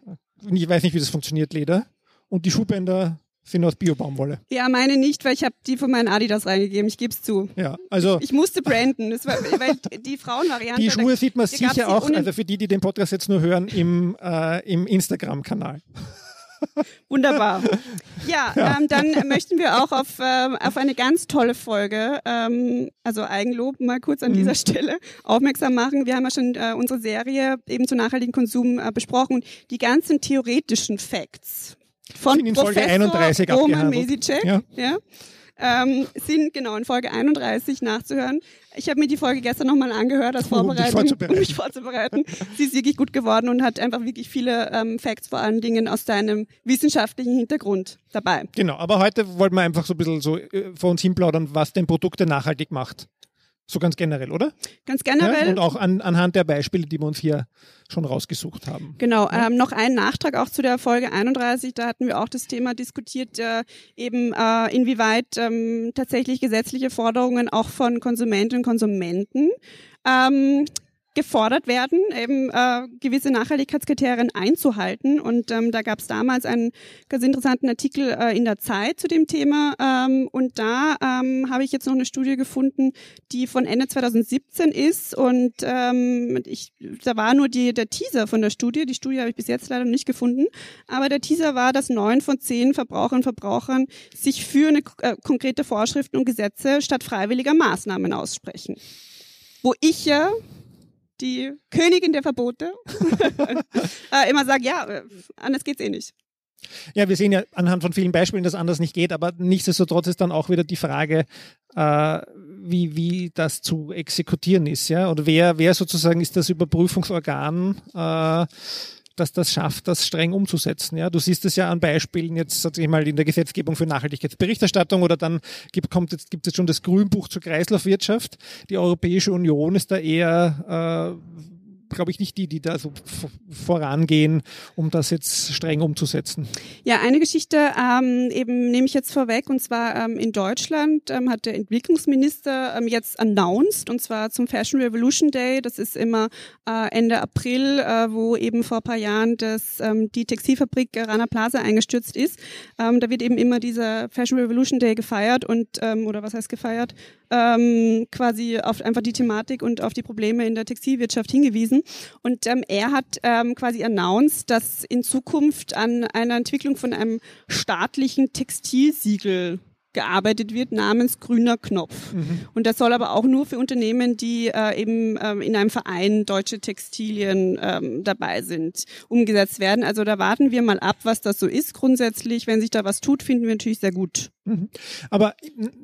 [0.51, 1.85] ich weiß nicht, wie das funktioniert, Leder.
[2.29, 4.39] Und die Schuhbänder sind aus Biobaumwolle.
[4.49, 7.47] Ja, meine nicht, weil ich habe die von meinen Adidas reingegeben, ich gebe es zu.
[7.55, 10.81] Ja, also ich, ich musste branden, das war, weil die Frauenvariante.
[10.81, 13.67] Die Schuhe sieht man sicher auch, also für die, die den Podcast jetzt nur hören,
[13.67, 15.79] im, äh, im Instagram-Kanal.
[17.09, 17.63] Wunderbar.
[18.27, 18.53] Ja.
[18.55, 23.79] Ähm, dann möchten wir auch auf, äh, auf eine ganz tolle Folge, ähm, also Eigenlob
[23.79, 24.35] mal kurz an mhm.
[24.35, 26.05] dieser Stelle, aufmerksam machen.
[26.05, 29.43] Wir haben ja schon äh, unsere Serie eben zu nachhaltigen Konsum äh, besprochen.
[29.71, 31.77] Die ganzen theoretischen Facts
[32.15, 34.43] von in Professor Folge 31 Roman Mesicek.
[34.43, 34.61] Ja.
[34.75, 34.97] ja
[35.61, 38.39] ähm, sind genau in Folge 31 nachzuhören.
[38.75, 42.23] Ich habe mir die Folge gestern nochmal angehört als Vorbereitung, um, um mich vorzubereiten.
[42.57, 45.87] Sie ist wirklich gut geworden und hat einfach wirklich viele ähm, Facts vor allen Dingen
[45.87, 48.45] aus deinem wissenschaftlichen Hintergrund dabei.
[48.55, 51.73] Genau, aber heute wollten wir einfach so ein bisschen so äh, vor uns hinplaudern, was
[51.73, 53.07] denn Produkte nachhaltig macht.
[53.71, 54.51] So ganz generell, oder?
[54.85, 55.45] Ganz generell.
[55.45, 57.47] Ja, und auch an, anhand der Beispiele, die wir uns hier
[57.89, 58.95] schon rausgesucht haben.
[58.97, 59.29] Genau.
[59.29, 59.47] Ja.
[59.47, 61.73] Ähm, noch ein Nachtrag auch zu der Folge 31.
[61.73, 63.63] Da hatten wir auch das Thema diskutiert, äh,
[63.95, 69.51] eben äh, inwieweit ähm, tatsächlich gesetzliche Forderungen auch von Konsumentinnen und Konsumenten
[70.05, 70.65] ähm,
[71.13, 75.19] gefordert werden, eben äh, gewisse Nachhaltigkeitskriterien einzuhalten.
[75.19, 76.71] Und ähm, da gab es damals einen
[77.09, 79.73] ganz interessanten Artikel äh, in der Zeit zu dem Thema.
[79.79, 82.91] Ähm, und da ähm, habe ich jetzt noch eine Studie gefunden,
[83.31, 85.13] die von Ende 2017 ist.
[85.13, 86.71] Und ähm, ich,
[87.03, 88.85] da war nur die, der Teaser von der Studie.
[88.85, 90.45] Die Studie habe ich bis jetzt leider nicht gefunden.
[90.87, 95.15] Aber der Teaser war, dass neun von zehn Verbraucherinnen und Verbrauchern sich für eine äh,
[95.21, 98.75] konkrete Vorschriften und Gesetze statt freiwilliger Maßnahmen aussprechen.
[99.61, 100.31] Wo ich ja
[101.21, 102.73] die Königin der Verbote,
[104.11, 105.03] äh, immer sagt, ja, äh,
[105.35, 106.13] anders geht's eh nicht.
[106.93, 110.21] Ja, wir sehen ja anhand von vielen Beispielen, dass anders nicht geht, aber nichtsdestotrotz ist
[110.21, 111.25] dann auch wieder die Frage,
[111.75, 112.19] äh,
[112.63, 118.45] wie, wie das zu exekutieren ist, ja, oder wer, wer sozusagen ist das Überprüfungsorgan, äh,
[119.21, 120.97] dass das schafft, das streng umzusetzen.
[120.97, 123.85] Ja, du siehst es ja an Beispielen jetzt, sag ich mal, in der Gesetzgebung für
[123.85, 125.39] Nachhaltigkeitsberichterstattung oder dann
[125.71, 128.37] gibt, kommt jetzt, gibt es schon das Grünbuch zur Kreislaufwirtschaft.
[128.69, 131.50] Die Europäische Union ist da eher äh,
[131.91, 132.91] glaube ich, nicht die, die da so
[133.49, 134.41] vorangehen,
[134.75, 136.47] um das jetzt streng umzusetzen.
[136.83, 141.29] Ja, eine Geschichte ähm, eben nehme ich jetzt vorweg und zwar ähm, in Deutschland ähm,
[141.29, 145.61] hat der Entwicklungsminister ähm, jetzt announced und zwar zum Fashion Revolution Day.
[145.61, 146.29] Das ist immer
[146.67, 151.27] äh, Ende April, äh, wo eben vor ein paar Jahren das, ähm, die Textilfabrik Rana
[151.27, 152.39] Plaza eingestürzt ist.
[152.79, 156.49] Ähm, da wird eben immer dieser Fashion Revolution Day gefeiert und ähm, oder was heißt
[156.49, 156.95] gefeiert?
[157.31, 161.81] Ähm, quasi auf einfach die Thematik und auf die Probleme in der Textilwirtschaft hingewiesen.
[162.23, 167.19] Und ähm, er hat ähm, quasi announced, dass in Zukunft an einer Entwicklung von einem
[167.47, 169.59] staatlichen Textilsiegel
[169.93, 172.13] gearbeitet wird namens grüner Knopf.
[172.13, 172.41] Mhm.
[172.53, 176.25] Und das soll aber auch nur für Unternehmen, die äh, eben ähm, in einem Verein
[176.25, 179.83] deutsche Textilien ähm, dabei sind, umgesetzt werden.
[179.83, 181.73] Also da warten wir mal ab, was das so ist.
[181.73, 184.31] Grundsätzlich, wenn sich da was tut, finden wir natürlich sehr gut.
[184.45, 184.69] Mhm.
[185.09, 185.35] Aber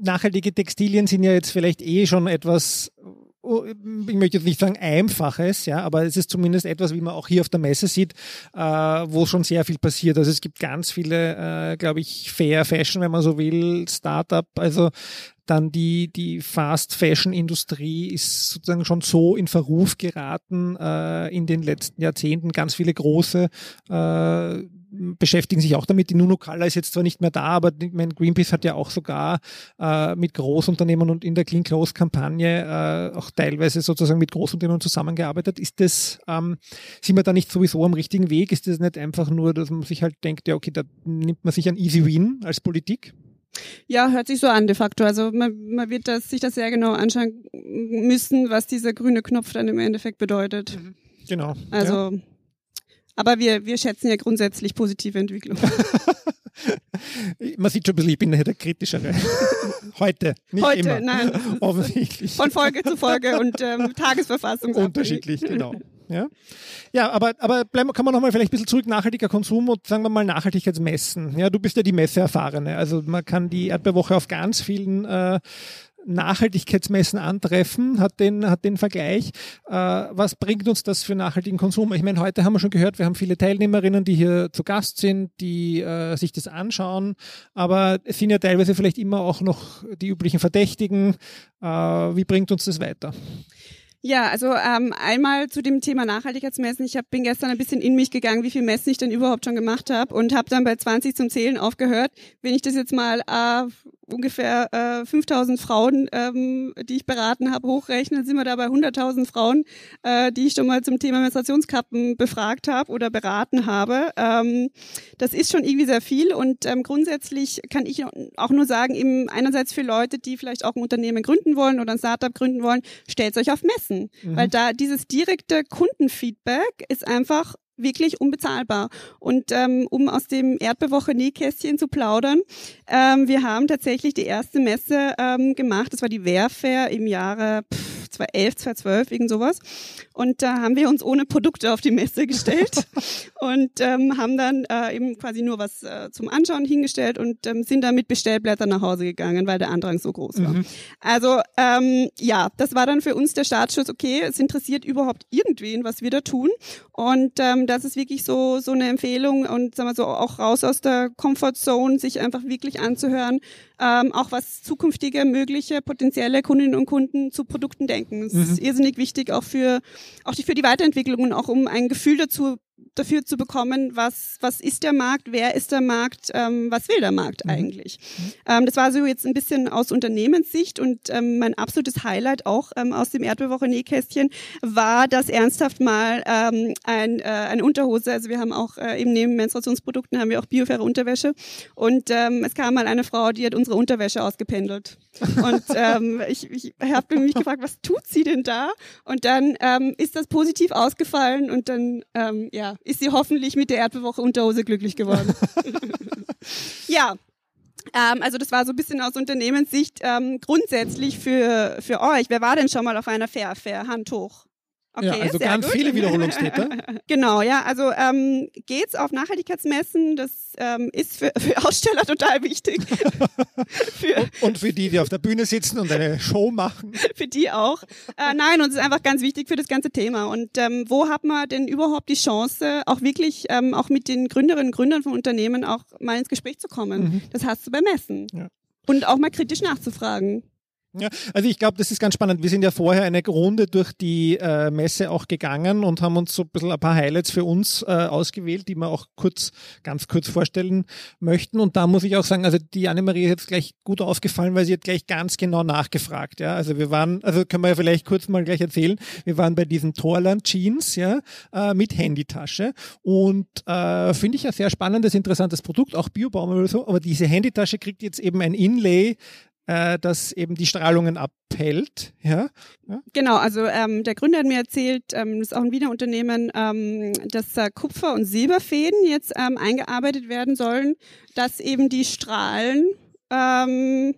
[0.02, 2.92] nachhaltige Textilien sind ja jetzt vielleicht eh schon etwas
[4.08, 7.28] ich möchte jetzt nicht sagen einfaches, ja, aber es ist zumindest etwas, wie man auch
[7.28, 8.14] hier auf der Messe sieht,
[8.54, 10.18] äh, wo schon sehr viel passiert.
[10.18, 14.48] Also es gibt ganz viele, äh, glaube ich, Fair Fashion, wenn man so will, Startup,
[14.58, 14.90] also
[15.46, 21.46] dann die, die Fast Fashion Industrie ist sozusagen schon so in Verruf geraten äh, in
[21.46, 22.52] den letzten Jahrzehnten.
[22.52, 23.50] Ganz viele große
[23.90, 26.10] äh, beschäftigen sich auch damit.
[26.10, 29.40] Die Nunukala ist jetzt zwar nicht mehr da, aber mein Greenpeace hat ja auch sogar
[29.80, 34.82] äh, mit Großunternehmen und in der Clean Close Kampagne äh, auch teilweise sozusagen mit Großunternehmen
[34.82, 35.60] zusammengearbeitet.
[35.60, 36.58] Ist das, ähm,
[37.02, 38.52] sind wir da nicht sowieso am richtigen Weg?
[38.52, 41.52] Ist das nicht einfach nur, dass man sich halt denkt, ja, okay, da nimmt man
[41.52, 43.14] sich ein Easy Win als Politik?
[43.88, 45.04] Ja, hört sich so an de facto.
[45.04, 49.54] Also man, man wird das, sich das sehr genau anschauen müssen, was dieser grüne Knopf
[49.54, 50.78] dann im Endeffekt bedeutet.
[50.78, 50.96] Mhm.
[51.28, 51.56] Genau.
[51.72, 52.20] Also ja.
[53.18, 55.58] Aber wir, wir schätzen ja grundsätzlich positive Entwicklung.
[57.58, 59.14] Man sieht schon ein bisschen, ich bin der kritischere.
[60.00, 61.00] Heute, nicht Heute, immer.
[61.00, 61.32] nein.
[61.60, 62.36] Offensichtlich.
[62.36, 64.76] Von Folge zu Folge und ähm, Tagesverfassung.
[64.76, 65.74] Unterschiedlich, genau.
[66.10, 66.28] Ja,
[66.94, 70.04] ja aber, aber bleiben, kann man nochmal vielleicht ein bisschen zurück, nachhaltiger Konsum und sagen
[70.04, 71.38] wir mal Nachhaltigkeitsmessen.
[71.38, 72.78] Ja, du bist ja die Messeerfahrene.
[72.78, 75.40] Also man kann die Erdbeerwoche auf ganz vielen äh,
[76.08, 79.32] Nachhaltigkeitsmessen antreffen, hat den, hat den Vergleich.
[79.68, 81.94] Äh, was bringt uns das für nachhaltigen Konsum?
[81.94, 84.98] Ich meine, heute haben wir schon gehört, wir haben viele Teilnehmerinnen, die hier zu Gast
[84.98, 87.16] sind, die äh, sich das anschauen,
[87.54, 91.16] aber es sind ja teilweise vielleicht immer auch noch die üblichen Verdächtigen.
[91.62, 93.14] Äh, wie bringt uns das weiter?
[94.02, 96.86] Ja, also ähm, einmal zu dem Thema Nachhaltigkeitsmessen.
[96.86, 99.44] Ich hab, bin gestern ein bisschen in mich gegangen, wie viel Messen ich denn überhaupt
[99.44, 102.12] schon gemacht habe und habe dann bei 20 zum Zählen aufgehört.
[102.42, 103.70] Wenn ich das jetzt mal äh,
[104.12, 109.28] ungefähr äh, 5000 Frauen, ähm, die ich beraten habe, hochrechnen, sind wir da bei 100.000
[109.28, 109.64] Frauen,
[110.04, 114.12] äh, die ich schon mal zum Thema Menstruationskappen befragt habe oder beraten habe.
[114.18, 114.70] Ähm,
[115.18, 118.04] das ist schon irgendwie sehr viel und ähm, grundsätzlich kann ich
[118.38, 121.94] auch nur sagen, eben einerseits für Leute, die vielleicht auch ein Unternehmen gründen wollen oder
[121.94, 124.36] ein Startup gründen wollen, stellt euch auf Messen, mhm.
[124.36, 128.90] weil da dieses direkte Kundenfeedback ist einfach wirklich unbezahlbar.
[129.20, 132.42] Und ähm, um aus dem Erdbewoche Nähkästchen zu plaudern,
[132.88, 135.94] ähm, wir haben tatsächlich die erste Messe ähm, gemacht.
[135.94, 139.60] Das war die Wehrfair im Jahre pff, 2011, 2012, irgend sowas.
[140.14, 142.88] Und da haben wir uns ohne Produkte auf die Messe gestellt
[143.40, 147.64] und ähm, haben dann äh, eben quasi nur was äh, zum Anschauen hingestellt und ähm,
[147.64, 150.54] sind dann mit Bestellblättern nach Hause gegangen, weil der Andrang so groß war.
[150.54, 150.66] Mhm.
[151.00, 153.90] Also ähm, ja, das war dann für uns der Startschuss.
[153.90, 156.50] Okay, es interessiert überhaupt irgendwen, was wir da tun.
[156.92, 160.64] Und ähm, das ist wirklich so so eine Empfehlung und sagen wir so auch raus
[160.64, 163.40] aus der Comfortzone, sich einfach wirklich anzuhören,
[163.80, 168.07] ähm, auch was zukünftige mögliche potenzielle Kundinnen und Kunden zu Produkten denken.
[168.10, 168.42] Das mhm.
[168.42, 169.82] ist irrsinnig wichtig auch für
[170.24, 172.58] auch für die Weiterentwicklung und auch um ein Gefühl dazu
[172.96, 177.00] dafür zu bekommen, was, was ist der Markt, wer ist der Markt, ähm, was will
[177.00, 177.52] der Markt mhm.
[177.52, 178.00] eigentlich.
[178.18, 178.34] Mhm.
[178.48, 182.72] Ähm, das war so jetzt ein bisschen aus Unternehmenssicht und ähm, mein absolutes Highlight auch
[182.76, 184.30] ähm, aus dem Erdbeerwoche Nähkästchen
[184.62, 189.14] war, dass ernsthaft mal ähm, ein, äh, eine Unterhose, also wir haben auch äh, eben
[189.14, 191.34] neben Menstruationsprodukten haben wir auch biofaire Unterwäsche
[191.76, 194.98] und ähm, es kam mal eine Frau, die hat unsere Unterwäsche ausgependelt
[195.44, 198.70] und ähm, ich, ich habe mich gefragt, was tut sie denn da?
[199.04, 203.70] Und dann ähm, ist das positiv ausgefallen und dann ähm, ja ist sie hoffentlich mit
[203.70, 205.34] der Erdbewoche Unterhose glücklich geworden.
[206.88, 207.16] ja,
[207.94, 212.30] ähm, also das war so ein bisschen aus Unternehmenssicht ähm, grundsätzlich für, für euch.
[212.30, 213.88] Wer war denn schon mal auf einer Fair Fair?
[213.88, 214.47] Hand hoch.
[214.98, 215.76] Okay, ja, also ganz gut.
[215.76, 216.70] viele Wiederholungstäter.
[217.08, 217.62] genau, ja.
[217.66, 220.16] Also ähm, geht's auf Nachhaltigkeitsmessen.
[220.16, 222.82] Das ähm, ist für, für Aussteller total wichtig.
[223.68, 226.94] für, und, und, für die, die auf der Bühne sitzen und eine Show machen.
[227.16, 227.84] für die auch.
[228.18, 230.26] Äh, nein, und es ist einfach ganz wichtig für das ganze Thema.
[230.26, 234.28] Und ähm, wo hat man denn überhaupt die Chance, auch wirklich ähm, auch mit den
[234.30, 237.04] Gründerinnen und Gründern von Unternehmen auch mal ins Gespräch zu kommen?
[237.04, 237.22] Mhm.
[237.34, 238.26] Das hast du bei Messen.
[238.34, 238.48] Ja.
[238.88, 240.42] Und auch mal kritisch nachzufragen.
[240.94, 242.42] Ja, also ich glaube, das ist ganz spannend.
[242.42, 246.34] Wir sind ja vorher eine Runde durch die äh, Messe auch gegangen und haben uns
[246.34, 249.52] so ein bisschen ein paar Highlights für uns äh, ausgewählt, die wir auch kurz,
[249.84, 250.86] ganz kurz vorstellen
[251.20, 251.60] möchten.
[251.60, 254.66] Und da muss ich auch sagen, also die Annemarie ist jetzt gleich gut aufgefallen, weil
[254.66, 256.40] sie hat gleich ganz genau nachgefragt.
[256.40, 258.98] Ja, also wir waren, also können wir ja vielleicht kurz mal gleich erzählen.
[259.26, 261.20] Wir waren bei diesen Torland Jeans, ja,
[261.54, 266.68] äh, mit Handytasche und äh, finde ich ein sehr spannendes, interessantes Produkt, auch Biobaum oder
[266.68, 266.88] so.
[266.88, 269.18] Aber diese Handytasche kriegt jetzt eben ein Inlay
[269.68, 272.14] äh, das eben die Strahlungen abhält.
[272.22, 272.50] Ja?
[272.88, 273.02] ja?
[273.14, 276.52] Genau, also ähm, der Gründer hat mir erzählt, ähm, das ist auch ein Wiener Unternehmen,
[276.56, 280.96] ähm, dass äh, Kupfer- und Silberfäden jetzt ähm, eingearbeitet werden sollen,
[281.36, 282.88] dass eben die Strahlen
[283.30, 284.16] ähm,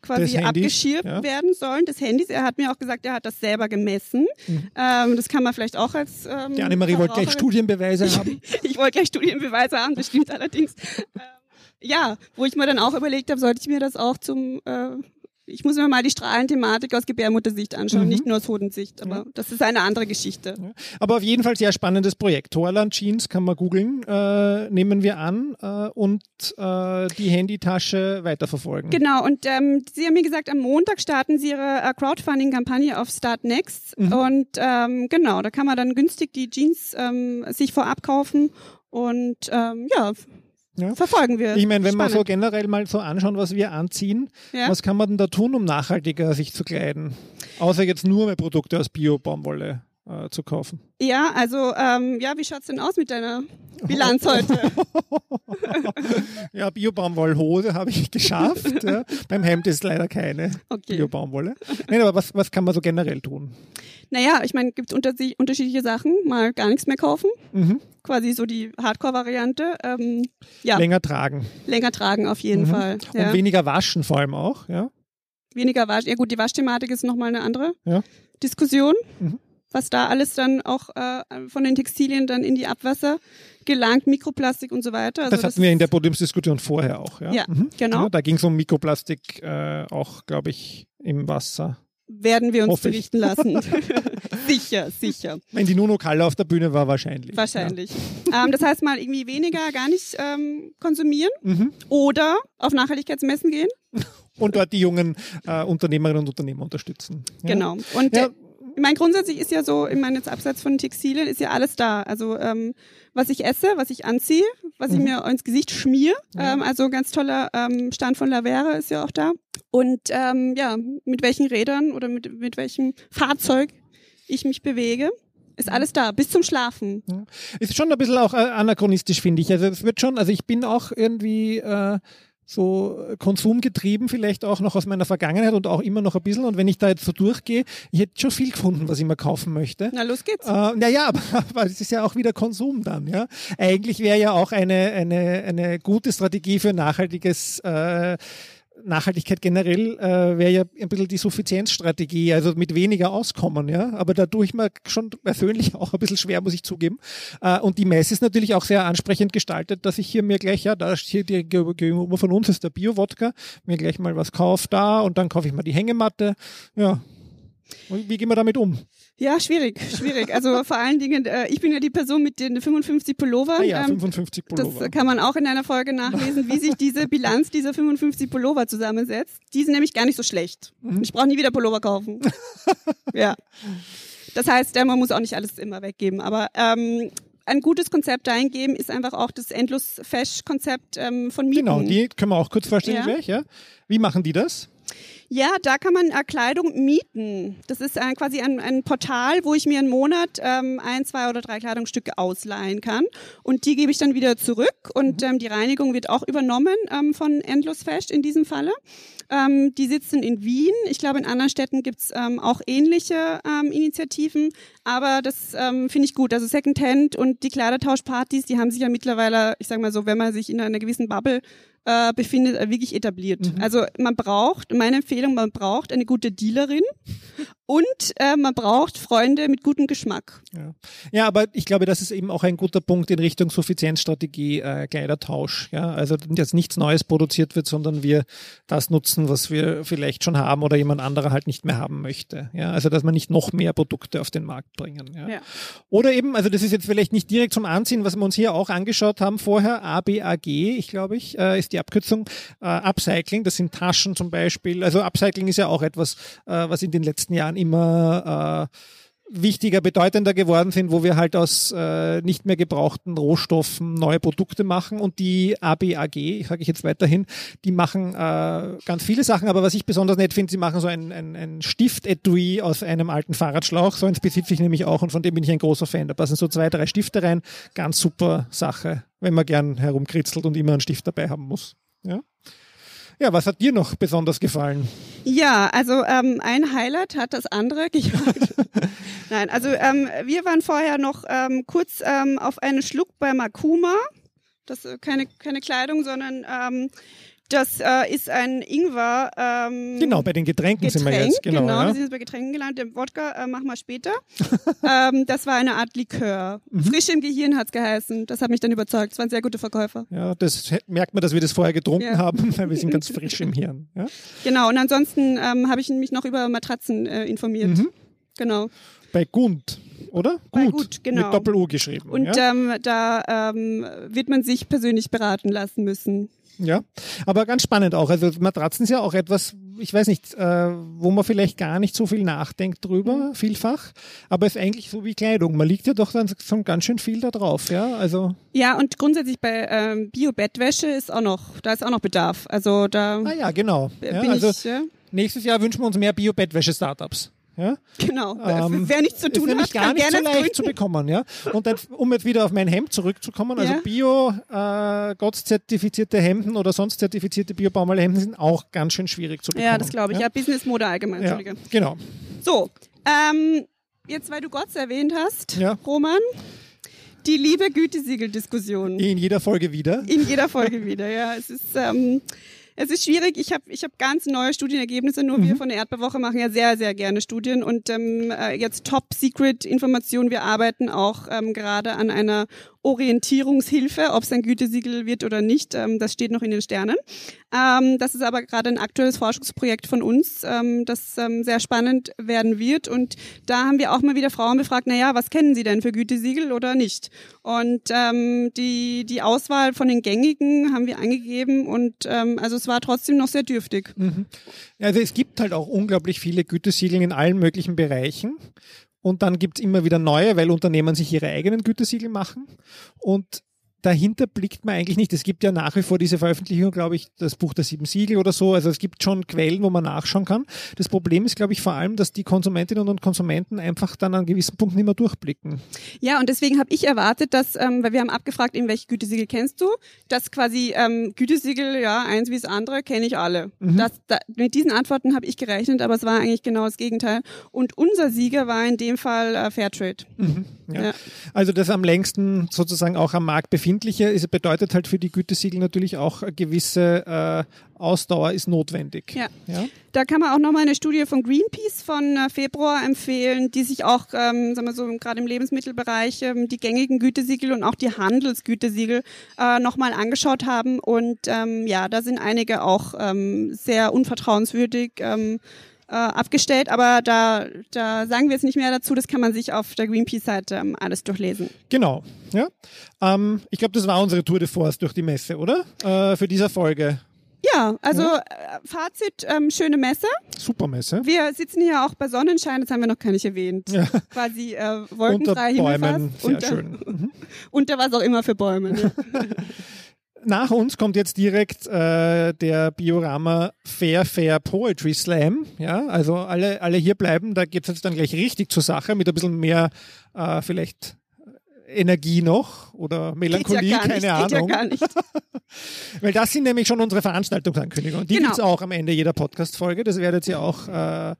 [0.00, 1.22] quasi abgeschirmt ja.
[1.22, 2.28] werden sollen des Handys.
[2.28, 4.26] Er hat mir auch gesagt, er hat das selber gemessen.
[4.46, 4.70] Mhm.
[4.76, 6.26] Ähm, das kann man vielleicht auch als.
[6.26, 8.40] Ähm, Die Annemarie wollte gleich Studienbeweise haben.
[8.62, 10.74] ich wollte gleich Studienbeweise haben, das stimmt allerdings.
[10.98, 11.22] Ähm,
[11.84, 14.96] ja, wo ich mir dann auch überlegt habe, sollte ich mir das auch zum äh,
[15.46, 18.08] ich muss mir mal die Strahlenthematik aus Gebärmuttersicht anschauen, mhm.
[18.08, 19.24] nicht nur aus Hodensicht, aber ja.
[19.34, 20.54] das ist eine andere Geschichte.
[20.58, 20.72] Ja.
[21.00, 22.52] Aber auf jeden Fall sehr spannendes Projekt.
[22.52, 26.22] Torland Jeans kann man googeln, äh, nehmen wir an äh, und
[26.56, 28.90] äh, die Handytasche weiterverfolgen.
[28.90, 33.10] Genau, und ähm, Sie haben mir gesagt, am Montag starten Sie Ihre äh, Crowdfunding-Kampagne auf
[33.10, 34.12] Start Next mhm.
[34.12, 38.50] und ähm, genau, da kann man dann günstig die Jeans ähm, sich vorab kaufen
[38.90, 40.12] und ähm, ja,
[40.76, 40.94] ja.
[40.94, 41.56] verfolgen wir.
[41.56, 42.14] Ich meine, wenn Spannend.
[42.14, 44.68] wir so generell mal so anschauen, was wir anziehen, ja.
[44.68, 47.14] was kann man denn da tun, um nachhaltiger sich zu kleiden?
[47.58, 49.82] Außer jetzt nur mehr Produkte aus Bio-Baumwolle.
[50.08, 50.80] Äh, zu kaufen.
[51.00, 53.42] Ja, also ähm, ja, wie schaut's denn aus mit deiner
[53.86, 54.58] Bilanz heute?
[56.52, 58.82] ja, Bio-Baumwollhose habe ich geschafft.
[58.84, 59.04] ja.
[59.28, 60.96] Beim Hemd ist leider keine Okay.
[60.96, 61.54] Bio-Baumwolle.
[61.88, 63.52] Nein, aber was, was kann man so generell tun?
[64.10, 66.14] Naja, ich meine, gibt unter unterschiedliche Sachen.
[66.26, 67.30] Mal gar nichts mehr kaufen.
[67.52, 67.80] Mhm.
[68.02, 69.76] Quasi so die Hardcore-Variante.
[69.82, 70.22] Ähm,
[70.62, 71.46] ja, Länger tragen.
[71.66, 72.66] länger tragen auf jeden Mhm.
[72.66, 72.98] Fall.
[73.14, 73.26] Ja.
[73.28, 74.68] Und weniger waschen vor allem auch.
[74.68, 74.90] Ja.
[75.54, 76.04] Weniger Wasch.
[76.06, 78.02] Ja gut, die Waschthematik ist nochmal eine andere Ja.
[78.42, 78.94] Diskussion.
[79.20, 79.38] Mhm.
[79.74, 83.18] Was da alles dann auch äh, von den Textilien dann in die Abwasser
[83.64, 85.24] gelangt, Mikroplastik und so weiter.
[85.24, 87.20] Also das hatten wir in der Podiumsdiskussion vorher auch.
[87.20, 87.70] Ja, Ja, Mhm.
[87.76, 88.04] genau.
[88.04, 91.76] Ja, da ging es um Mikroplastik äh, auch, glaube ich, im Wasser.
[92.06, 93.60] werden wir uns berichten lassen.
[94.46, 95.38] sicher, sicher.
[95.52, 97.36] Wenn die Nuno Kalle auf der Bühne war, wahrscheinlich.
[97.36, 97.90] Wahrscheinlich.
[98.32, 101.50] Ähm, das heißt mal irgendwie weniger gar nicht ähm, konsumieren Ja.
[101.54, 101.72] Mhm.
[101.88, 103.68] oder auf Nachhaltigkeitsmessen gehen.
[104.38, 105.14] Und dort die jungen
[105.46, 107.24] äh, Unternehmerinnen und Unternehmer unterstützen.
[107.44, 107.50] Ja.
[107.54, 107.76] Genau.
[107.94, 108.30] Und Ja.
[108.74, 111.76] Ich meine, grundsätzlich ist ja so, ich meine, jetzt abseits von Textilien ist ja alles
[111.76, 112.02] da.
[112.02, 112.74] Also ähm,
[113.12, 114.44] was ich esse, was ich anziehe,
[114.78, 115.04] was ich Mhm.
[115.04, 116.14] mir ins Gesicht schmier.
[116.34, 116.52] Ja.
[116.54, 119.32] Ähm, also ganz toller ähm, Stand von Lavera ist ja auch da.
[119.70, 123.70] Und ähm, ja, mit welchen Rädern oder mit, mit welchem Fahrzeug
[124.26, 125.10] ich mich bewege,
[125.56, 127.02] ist alles da, bis zum Schlafen.
[127.60, 129.52] Ist schon ein bisschen auch äh, anachronistisch, finde ich.
[129.52, 131.98] Also es wird schon, also ich bin auch irgendwie äh,
[132.46, 136.44] so konsumgetrieben, vielleicht auch noch aus meiner Vergangenheit und auch immer noch ein bisschen.
[136.44, 139.16] Und wenn ich da jetzt so durchgehe, ich hätte schon viel gefunden, was ich mir
[139.16, 139.90] kaufen möchte.
[139.94, 140.46] Na, los geht's.
[140.46, 143.26] Äh, naja, aber, aber es ist ja auch wieder Konsum dann, ja.
[143.58, 148.16] Eigentlich wäre ja auch eine, eine, eine gute Strategie für nachhaltiges äh,
[148.84, 153.92] Nachhaltigkeit generell äh, wäre ja ein bisschen die Suffizienzstrategie, also mit weniger auskommen, ja.
[153.94, 156.98] Aber da tue ich mir schon persönlich auch ein bisschen schwer, muss ich zugeben.
[157.40, 160.64] Äh, und die Messe ist natürlich auch sehr ansprechend gestaltet, dass ich hier mir gleich,
[160.64, 163.32] ja, da ist hier die gegenüber von uns ist der Bio-Wodka,
[163.64, 166.34] mir gleich mal was kaufe da und dann kaufe ich mal die Hängematte.
[166.76, 167.00] Ja.
[167.88, 168.78] Und wie gehen wir damit um?
[169.16, 170.34] Ja, schwierig, schwierig.
[170.34, 173.60] Also vor allen Dingen, äh, ich bin ja die Person mit den 55 Pullover.
[173.60, 174.84] Ah ja, Ähm, 55 Das Pullover.
[174.86, 178.66] äh, kann man auch in einer Folge nachlesen, wie sich diese Bilanz dieser 55 Pullover
[178.66, 179.36] zusammensetzt.
[179.52, 180.72] Die sind nämlich gar nicht so schlecht.
[180.82, 181.02] Mhm.
[181.02, 182.20] Ich brauche nie wieder Pullover kaufen.
[183.14, 183.34] ja.
[184.34, 186.20] Das heißt, äh, man muss auch nicht alles immer weggeben.
[186.20, 187.10] Aber ähm,
[187.46, 191.66] ein gutes Konzept eingeben ist einfach auch das Endlos-Fesch-Konzept ähm, von Mieten.
[191.66, 193.04] Genau, die können wir auch kurz vorstellen Ja.
[193.04, 193.42] gleich, ja.
[193.86, 194.68] Wie machen die das?
[195.28, 197.56] Ja, da kann man äh, Kleidung mieten.
[197.66, 201.28] Das ist äh, quasi ein, ein Portal, wo ich mir einen Monat ähm, ein, zwei
[201.28, 203.04] oder drei Kleidungsstücke ausleihen kann.
[203.42, 204.90] Und die gebe ich dann wieder zurück.
[204.94, 208.72] Und ähm, die Reinigung wird auch übernommen ähm, von Endlos Fest in diesem Falle.
[209.30, 210.74] Ähm, die sitzen in Wien.
[210.88, 214.50] Ich glaube, in anderen Städten gibt's ähm, auch ähnliche ähm, Initiativen.
[214.84, 216.32] Aber das ähm, finde ich gut.
[216.34, 220.18] Also Secondhand und die Kleidertauschpartys, die haben sich ja mittlerweile, ich sage mal so, wenn
[220.18, 221.40] man sich in einer gewissen Bubble
[221.84, 223.52] äh, befindet, äh, wirklich etabliert.
[223.60, 226.82] Also man braucht, meine Empfehlung, man braucht eine gute Dealerin
[227.66, 227.84] und
[228.16, 230.42] äh, man braucht Freunde mit gutem Geschmack.
[230.52, 230.74] Ja.
[231.12, 234.86] ja, aber ich glaube, das ist eben auch ein guter Punkt in Richtung Suffizienzstrategie, äh,
[234.86, 235.68] Kleidertausch.
[235.72, 238.24] Ja, also dass nichts Neues produziert wird, sondern wir
[238.66, 242.50] das nutzen, was wir vielleicht schon haben oder jemand anderer halt nicht mehr haben möchte.
[242.52, 245.10] Ja, also dass man nicht noch mehr Produkte auf den Markt bringen.
[245.14, 245.28] Ja.
[245.28, 245.40] Ja.
[245.90, 248.52] Oder eben, also das ist jetzt vielleicht nicht direkt zum Anziehen, was wir uns hier
[248.52, 252.28] auch angeschaut haben vorher, ABAG, ich glaube ich, äh, ist die Abkürzung
[252.60, 253.44] äh, Upcycling.
[253.44, 254.84] Das sind Taschen zum Beispiel.
[254.84, 256.14] Also Upcycling ist ja auch etwas,
[256.46, 258.76] äh, was in den letzten Jahren immer äh,
[259.30, 264.64] wichtiger, bedeutender geworden sind, wo wir halt aus äh, nicht mehr gebrauchten Rohstoffen neue Produkte
[264.64, 267.26] machen und die ABAG, sage ich jetzt weiterhin,
[267.64, 270.88] die machen äh, ganz viele Sachen, aber was ich besonders nett finde, sie machen so
[270.88, 275.10] ein, ein, ein Stift-Etui aus einem alten Fahrradschlauch, so eins besitze ich nämlich auch und
[275.10, 276.08] von dem bin ich ein großer Fan.
[276.08, 277.40] Da passen so zwei, drei Stifte rein,
[277.74, 281.76] ganz super Sache, wenn man gern herumkritzelt und immer einen Stift dabei haben muss.
[283.18, 284.88] Ja, was hat dir noch besonders gefallen?
[285.24, 288.54] Ja, also ähm, ein Highlight hat das andere gejagt.
[289.30, 293.94] Nein, also ähm, wir waren vorher noch ähm, kurz ähm, auf einen Schluck bei Makuma.
[294.66, 296.90] Das ist keine, keine Kleidung, sondern ähm,
[297.54, 299.30] das äh, ist ein Ingwer.
[299.36, 301.42] Ähm, Genau, bei den Getränken sind wir Getränk, jetzt.
[301.42, 301.86] Genau, genau, ja.
[301.86, 302.78] wir sind jetzt bei Getränken gelandet.
[302.78, 304.12] Den Wodka äh, machen wir später.
[304.82, 306.60] ähm, das war eine Art Likör.
[306.70, 306.84] Mhm.
[306.84, 308.26] Frisch im Gehirn hat's geheißen.
[308.26, 309.12] Das hat mich dann überzeugt.
[309.12, 310.06] Es waren sehr gute Verkäufer.
[310.10, 312.18] Ja, das merkt man, dass wir das vorher getrunken Ja.
[312.18, 313.88] haben, weil wir sind ganz frisch im Hirn.
[313.94, 314.06] Ja?
[314.42, 317.78] Genau, und ansonsten ähm, habe ich mich noch über Matratzen äh, informiert.
[317.78, 317.88] Mhm.
[318.36, 318.68] Genau.
[319.12, 319.78] Bei Gund,
[320.10, 320.40] oder?
[320.50, 321.26] Bei Gut, genau.
[321.26, 322.10] Mit Doppel-U geschrieben.
[322.10, 322.50] Und ja?
[322.50, 326.30] ähm, da ähm, wird man sich persönlich beraten lassen müssen.
[326.58, 326.80] Ja,
[327.26, 328.10] aber ganz spannend auch.
[328.10, 331.94] Also Matratzen ist ja auch etwas, ich weiß nicht, äh, wo man vielleicht gar nicht
[331.96, 333.34] so viel nachdenkt drüber, Mhm.
[333.34, 333.92] vielfach,
[334.28, 335.56] aber ist eigentlich so wie Kleidung.
[335.56, 337.96] Man liegt ja doch dann schon ganz schön viel da drauf, ja.
[337.96, 342.46] Also, Ja, und grundsätzlich bei ähm, Bio-Bettwäsche ist auch noch, da ist auch noch Bedarf.
[342.48, 343.90] Also da ah ja, genau.
[344.00, 344.64] Ja, also ich.
[344.64, 344.82] Ja?
[345.10, 347.30] nächstes Jahr wünschen wir uns mehr Bio-Bettwäsche-Startups.
[347.56, 347.76] Ja?
[347.98, 348.36] Genau.
[348.44, 350.62] Ähm, Wer nichts zu ist tun nämlich hat, gar kann nicht so gerne leicht zu
[350.62, 351.24] bekommen, ja.
[351.52, 353.80] Und dann, um jetzt wieder auf mein Hemd zurückzukommen, also Ja.
[353.80, 359.66] Bio, äh, Gott-zertifizierte Hemden oder sonst zertifizierte Bio-Baumwollhemden sind auch ganz schön schwierig zu bekommen.
[359.66, 360.18] Ja, das glaube ich.
[360.18, 361.22] Ja, Business-Mode allgemein.
[361.22, 361.38] Ja,
[361.70, 361.96] genau.
[362.42, 362.70] So,
[363.06, 363.64] ähm,
[364.08, 365.78] jetzt weil du Gott erwähnt hast, Ja.
[365.86, 366.18] Roman,
[367.26, 368.98] die liebe Gütesiegel-Diskussion.
[368.98, 370.02] In jeder Folge wieder.
[370.06, 371.34] In jeder Folge wieder, ja.
[371.38, 372.20] Es ist, ähm,
[372.76, 373.36] es ist schwierig.
[373.36, 375.22] Ich habe ich hab ganz neue Studienergebnisse.
[375.22, 375.48] Nur Mhm.
[375.48, 377.62] wir von der Erdbeerwoche machen ja sehr, sehr gerne Studien.
[377.62, 380.30] Und ähm, äh, jetzt Top-Secret-Informationen.
[380.30, 382.46] Wir arbeiten auch ähm, gerade an einer
[382.84, 385.74] Orientierungshilfe, ob es ein Gütesiegel wird oder nicht.
[385.74, 386.96] Ähm, das steht noch in den Sternen.
[387.52, 392.12] Ähm, das ist aber gerade ein aktuelles Forschungsprojekt von uns, ähm, das ähm, sehr spannend
[392.18, 392.86] werden wird.
[392.86, 393.16] Und
[393.46, 396.52] da haben wir auch mal wieder Frauen befragt, naja, was kennen Sie denn für Gütesiegel
[396.52, 397.10] oder nicht?
[397.42, 402.68] Und ähm, die, die Auswahl von den gängigen haben wir angegeben und ähm, also es
[402.68, 403.94] war trotzdem noch sehr dürftig.
[404.80, 408.36] Also es gibt halt auch unglaublich viele Gütesiegel in allen möglichen Bereichen.
[409.04, 412.46] Und dann gibt's immer wieder neue, weil Unternehmen sich ihre eigenen Gütesiegel machen.
[412.98, 413.42] Und
[413.84, 415.12] dahinter blickt man eigentlich nicht.
[415.12, 418.16] Es gibt ja nach wie vor diese Veröffentlichung, glaube ich, das Buch der sieben Siegel
[418.16, 418.54] oder so.
[418.54, 420.46] Also es gibt schon Quellen, wo man nachschauen kann.
[420.76, 424.24] Das Problem ist, glaube ich, vor allem, dass die Konsumentinnen und Konsumenten einfach dann an
[424.26, 425.60] gewissen Punkten nicht mehr durchblicken.
[426.00, 429.26] Ja, und deswegen habe ich erwartet, dass, ähm, weil wir haben abgefragt, in welche Gütesiegel
[429.26, 429.66] kennst du,
[430.08, 433.52] dass quasi ähm, Gütesiegel, ja, eins wie das andere, kenne ich alle.
[433.60, 437.20] Das, da, mit diesen Antworten habe ich gerechnet, aber es war eigentlich genau das Gegenteil.
[437.50, 440.04] Und unser Sieger war in dem Fall äh, Fairtrade.
[440.72, 440.82] Ja.
[440.82, 440.94] Ja.
[441.34, 445.58] Also das am längsten sozusagen auch am Markt befindliche ist, bedeutet halt für die Gütesiegel
[445.58, 449.14] natürlich auch eine gewisse äh, Ausdauer ist notwendig.
[449.14, 449.26] Ja.
[449.46, 449.64] Ja?
[449.92, 453.84] Da kann man auch nochmal eine Studie von Greenpeace von äh, Februar empfehlen, die sich
[453.84, 457.90] auch, ähm, sagen wir so, gerade im Lebensmittelbereich ähm, die gängigen Gütesiegel und auch die
[457.90, 459.02] Handelsgütesiegel
[459.38, 460.78] äh, nochmal angeschaut haben.
[460.78, 464.92] Und ähm, ja, da sind einige auch ähm, sehr unvertrauenswürdig.
[464.98, 465.40] Ähm,
[465.86, 469.52] äh, abgestellt, aber da, da sagen wir jetzt nicht mehr dazu, das kann man sich
[469.52, 471.50] auf der Greenpeace-Seite ähm, alles durchlesen.
[471.68, 472.02] Genau.
[472.34, 472.48] Ja?
[473.00, 475.64] Ähm, ich glaube, das war unsere Tour de Force durch die Messe, oder?
[475.82, 477.00] Äh, für diese Folge.
[477.52, 478.20] Ja, also äh,
[478.64, 480.06] Fazit, ähm, schöne Messe.
[480.38, 481.00] Super Messe.
[481.04, 483.68] Wir sitzen hier auch bei Sonnenschein, das haben wir noch gar nicht erwähnt.
[483.70, 483.86] Ja.
[484.10, 485.82] Quasi äh, Unter wolkenfrei Bäumen.
[485.82, 486.20] Himmelfast.
[486.20, 486.78] Sehr Unter, schön.
[486.86, 487.10] Mhm.
[487.50, 488.72] unter was auch immer für Bäume.
[488.72, 488.92] Ne?
[490.26, 495.44] Nach uns kommt jetzt direkt äh, der Biorama Fair Fair Poetry Slam.
[495.58, 498.94] Ja, also alle, alle hier bleiben, da geht es jetzt dann gleich richtig zur Sache
[498.94, 499.68] mit ein bisschen mehr
[500.14, 500.96] äh, vielleicht
[501.66, 504.28] Energie noch oder Melancholie, ja keine nicht, Ahnung.
[504.28, 504.82] Geht ja gar nicht.
[506.00, 508.06] Weil das sind nämlich schon unsere Veranstaltungsankündigungen.
[508.06, 508.28] Die Genau.
[508.28, 509.84] gibt's auch am Ende jeder Podcast-Folge.
[509.84, 511.14] Das werdet ihr auch, äh,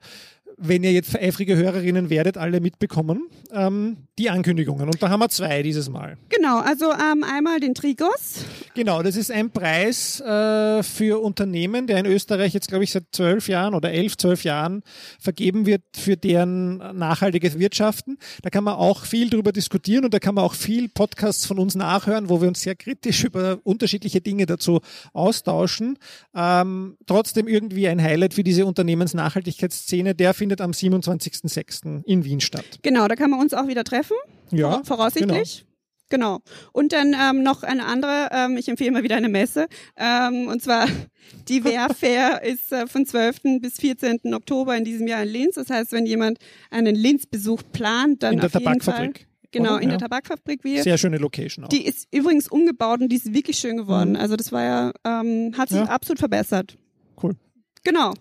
[0.57, 3.27] wenn ihr jetzt eifrige Hörerinnen werdet, alle mitbekommen.
[3.51, 4.85] Ähm, die Ankündigungen.
[4.85, 6.17] Und da haben wir zwei dieses Mal.
[6.29, 8.45] Genau, also ähm, einmal den Trigos.
[8.73, 13.03] Genau, das ist ein Preis äh, für Unternehmen, der in Österreich jetzt, glaube ich, seit
[13.11, 14.83] zwölf Jahren oder elf, zwölf Jahren
[15.19, 18.17] vergeben wird für deren nachhaltiges Wirtschaften.
[18.41, 21.59] Da kann man auch viel drüber diskutieren und da kann man auch viel Podcasts von
[21.59, 24.79] uns nachhören, wo wir uns sehr kritisch über unterschiedliche Dinge dazu
[25.11, 25.97] austauschen.
[26.33, 32.03] Ähm, trotzdem irgendwie ein Highlight für diese Unternehmensnachhaltigkeitsszene, der findet am 27.06.
[32.05, 32.65] in Wien statt.
[32.83, 34.15] Genau, da kann man uns auch wieder treffen.
[34.51, 35.65] Ja, Vora- voraussichtlich.
[36.09, 36.39] Genau.
[36.71, 39.65] Und dann ähm, noch eine andere, ähm, ich empfehle mal wieder eine Messe,
[39.97, 40.85] ähm, und zwar
[41.49, 43.59] die WR Fair ist äh, von 12.
[43.59, 44.19] bis 14.
[44.35, 45.55] Oktober in diesem Jahr in Linz.
[45.55, 46.37] Das heißt, wenn jemand
[46.69, 48.93] einen Linz-Besuch plant, dann In der auf jeden Fall.
[48.93, 49.27] Tabakfabrik.
[49.49, 49.89] Genau, in Ja.
[49.89, 50.63] der Tabakfabrik.
[50.63, 51.69] Wir, Sehr schöne Location auch.
[51.69, 54.15] die ist übrigens umgebaut und die ist wirklich schön geworden.
[54.15, 55.85] Also das war ja, ähm, hat sich Ja.
[55.85, 56.77] absolut verbessert.
[57.21, 57.35] Cool.
[57.83, 58.13] Genau.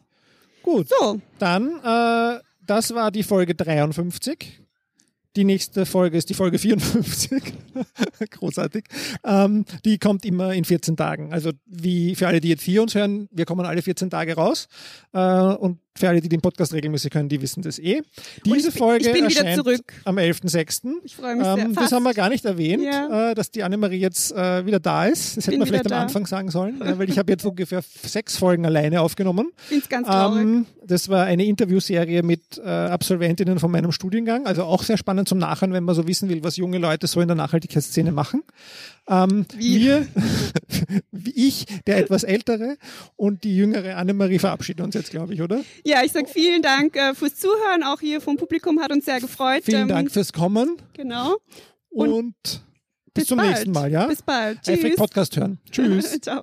[0.65, 0.89] Gut.
[0.89, 4.61] So, Dann, äh, das war die Folge 53.
[5.37, 7.43] Die nächste Folge ist die Folge 54.
[8.31, 8.85] Großartig.
[9.25, 11.33] Ähm, die kommt immer in 14 Tagen.
[11.33, 14.69] Also wie für alle, die jetzt hier uns hören, wir kommen alle 14 Tage raus.
[15.13, 18.03] Äh, und für alle, die den Podcast regelmäßig hören, die wissen das eh.
[18.45, 19.61] Diese ich Folge ich erscheint
[20.05, 20.93] am 11.06.
[21.05, 21.59] ich freue mich sehr.
[21.59, 23.31] Ähm, das haben wir gar nicht erwähnt, Ja.
[23.31, 25.37] äh, dass die Annemarie jetzt äh, wieder da ist.
[25.37, 26.07] Das hätten wir vielleicht wieder am da.
[26.07, 29.53] Anfang sagen sollen, äh, weil ich habe jetzt ungefähr sechs Folgen alleine aufgenommen.
[29.71, 30.43] Es ganz traurig.
[30.43, 34.47] Ähm, das war eine Interviewserie mit äh, Absolventinnen von meinem Studiengang.
[34.47, 37.21] Also auch sehr spannend zum Nachhören, wenn man so wissen will, was junge Leute so
[37.21, 38.43] in der Nachhaltigkeitsszene machen.
[39.09, 39.47] Ähm?
[39.55, 40.07] Wir,
[41.35, 42.77] ich, der etwas ältere
[43.17, 45.63] und die jüngere Annemarie verabschieden uns jetzt, glaube ich, oder?
[45.85, 47.83] Ja, ich sag vielen Dank äh, fürs Zuhören.
[47.83, 49.63] Auch hier vom Publikum hat uns sehr gefreut.
[49.65, 51.37] Vielen Ähm, Dank fürs Kommen Genau.
[51.91, 52.35] und, Und
[53.13, 53.51] bis, zum bald.
[53.51, 54.07] nächsten Mal, ja?
[54.07, 54.61] Bis bald.
[54.63, 54.97] Tschüss.
[54.97, 55.59] Podcast hören.
[55.71, 56.19] Tschüss.
[56.23, 56.43] Ciao.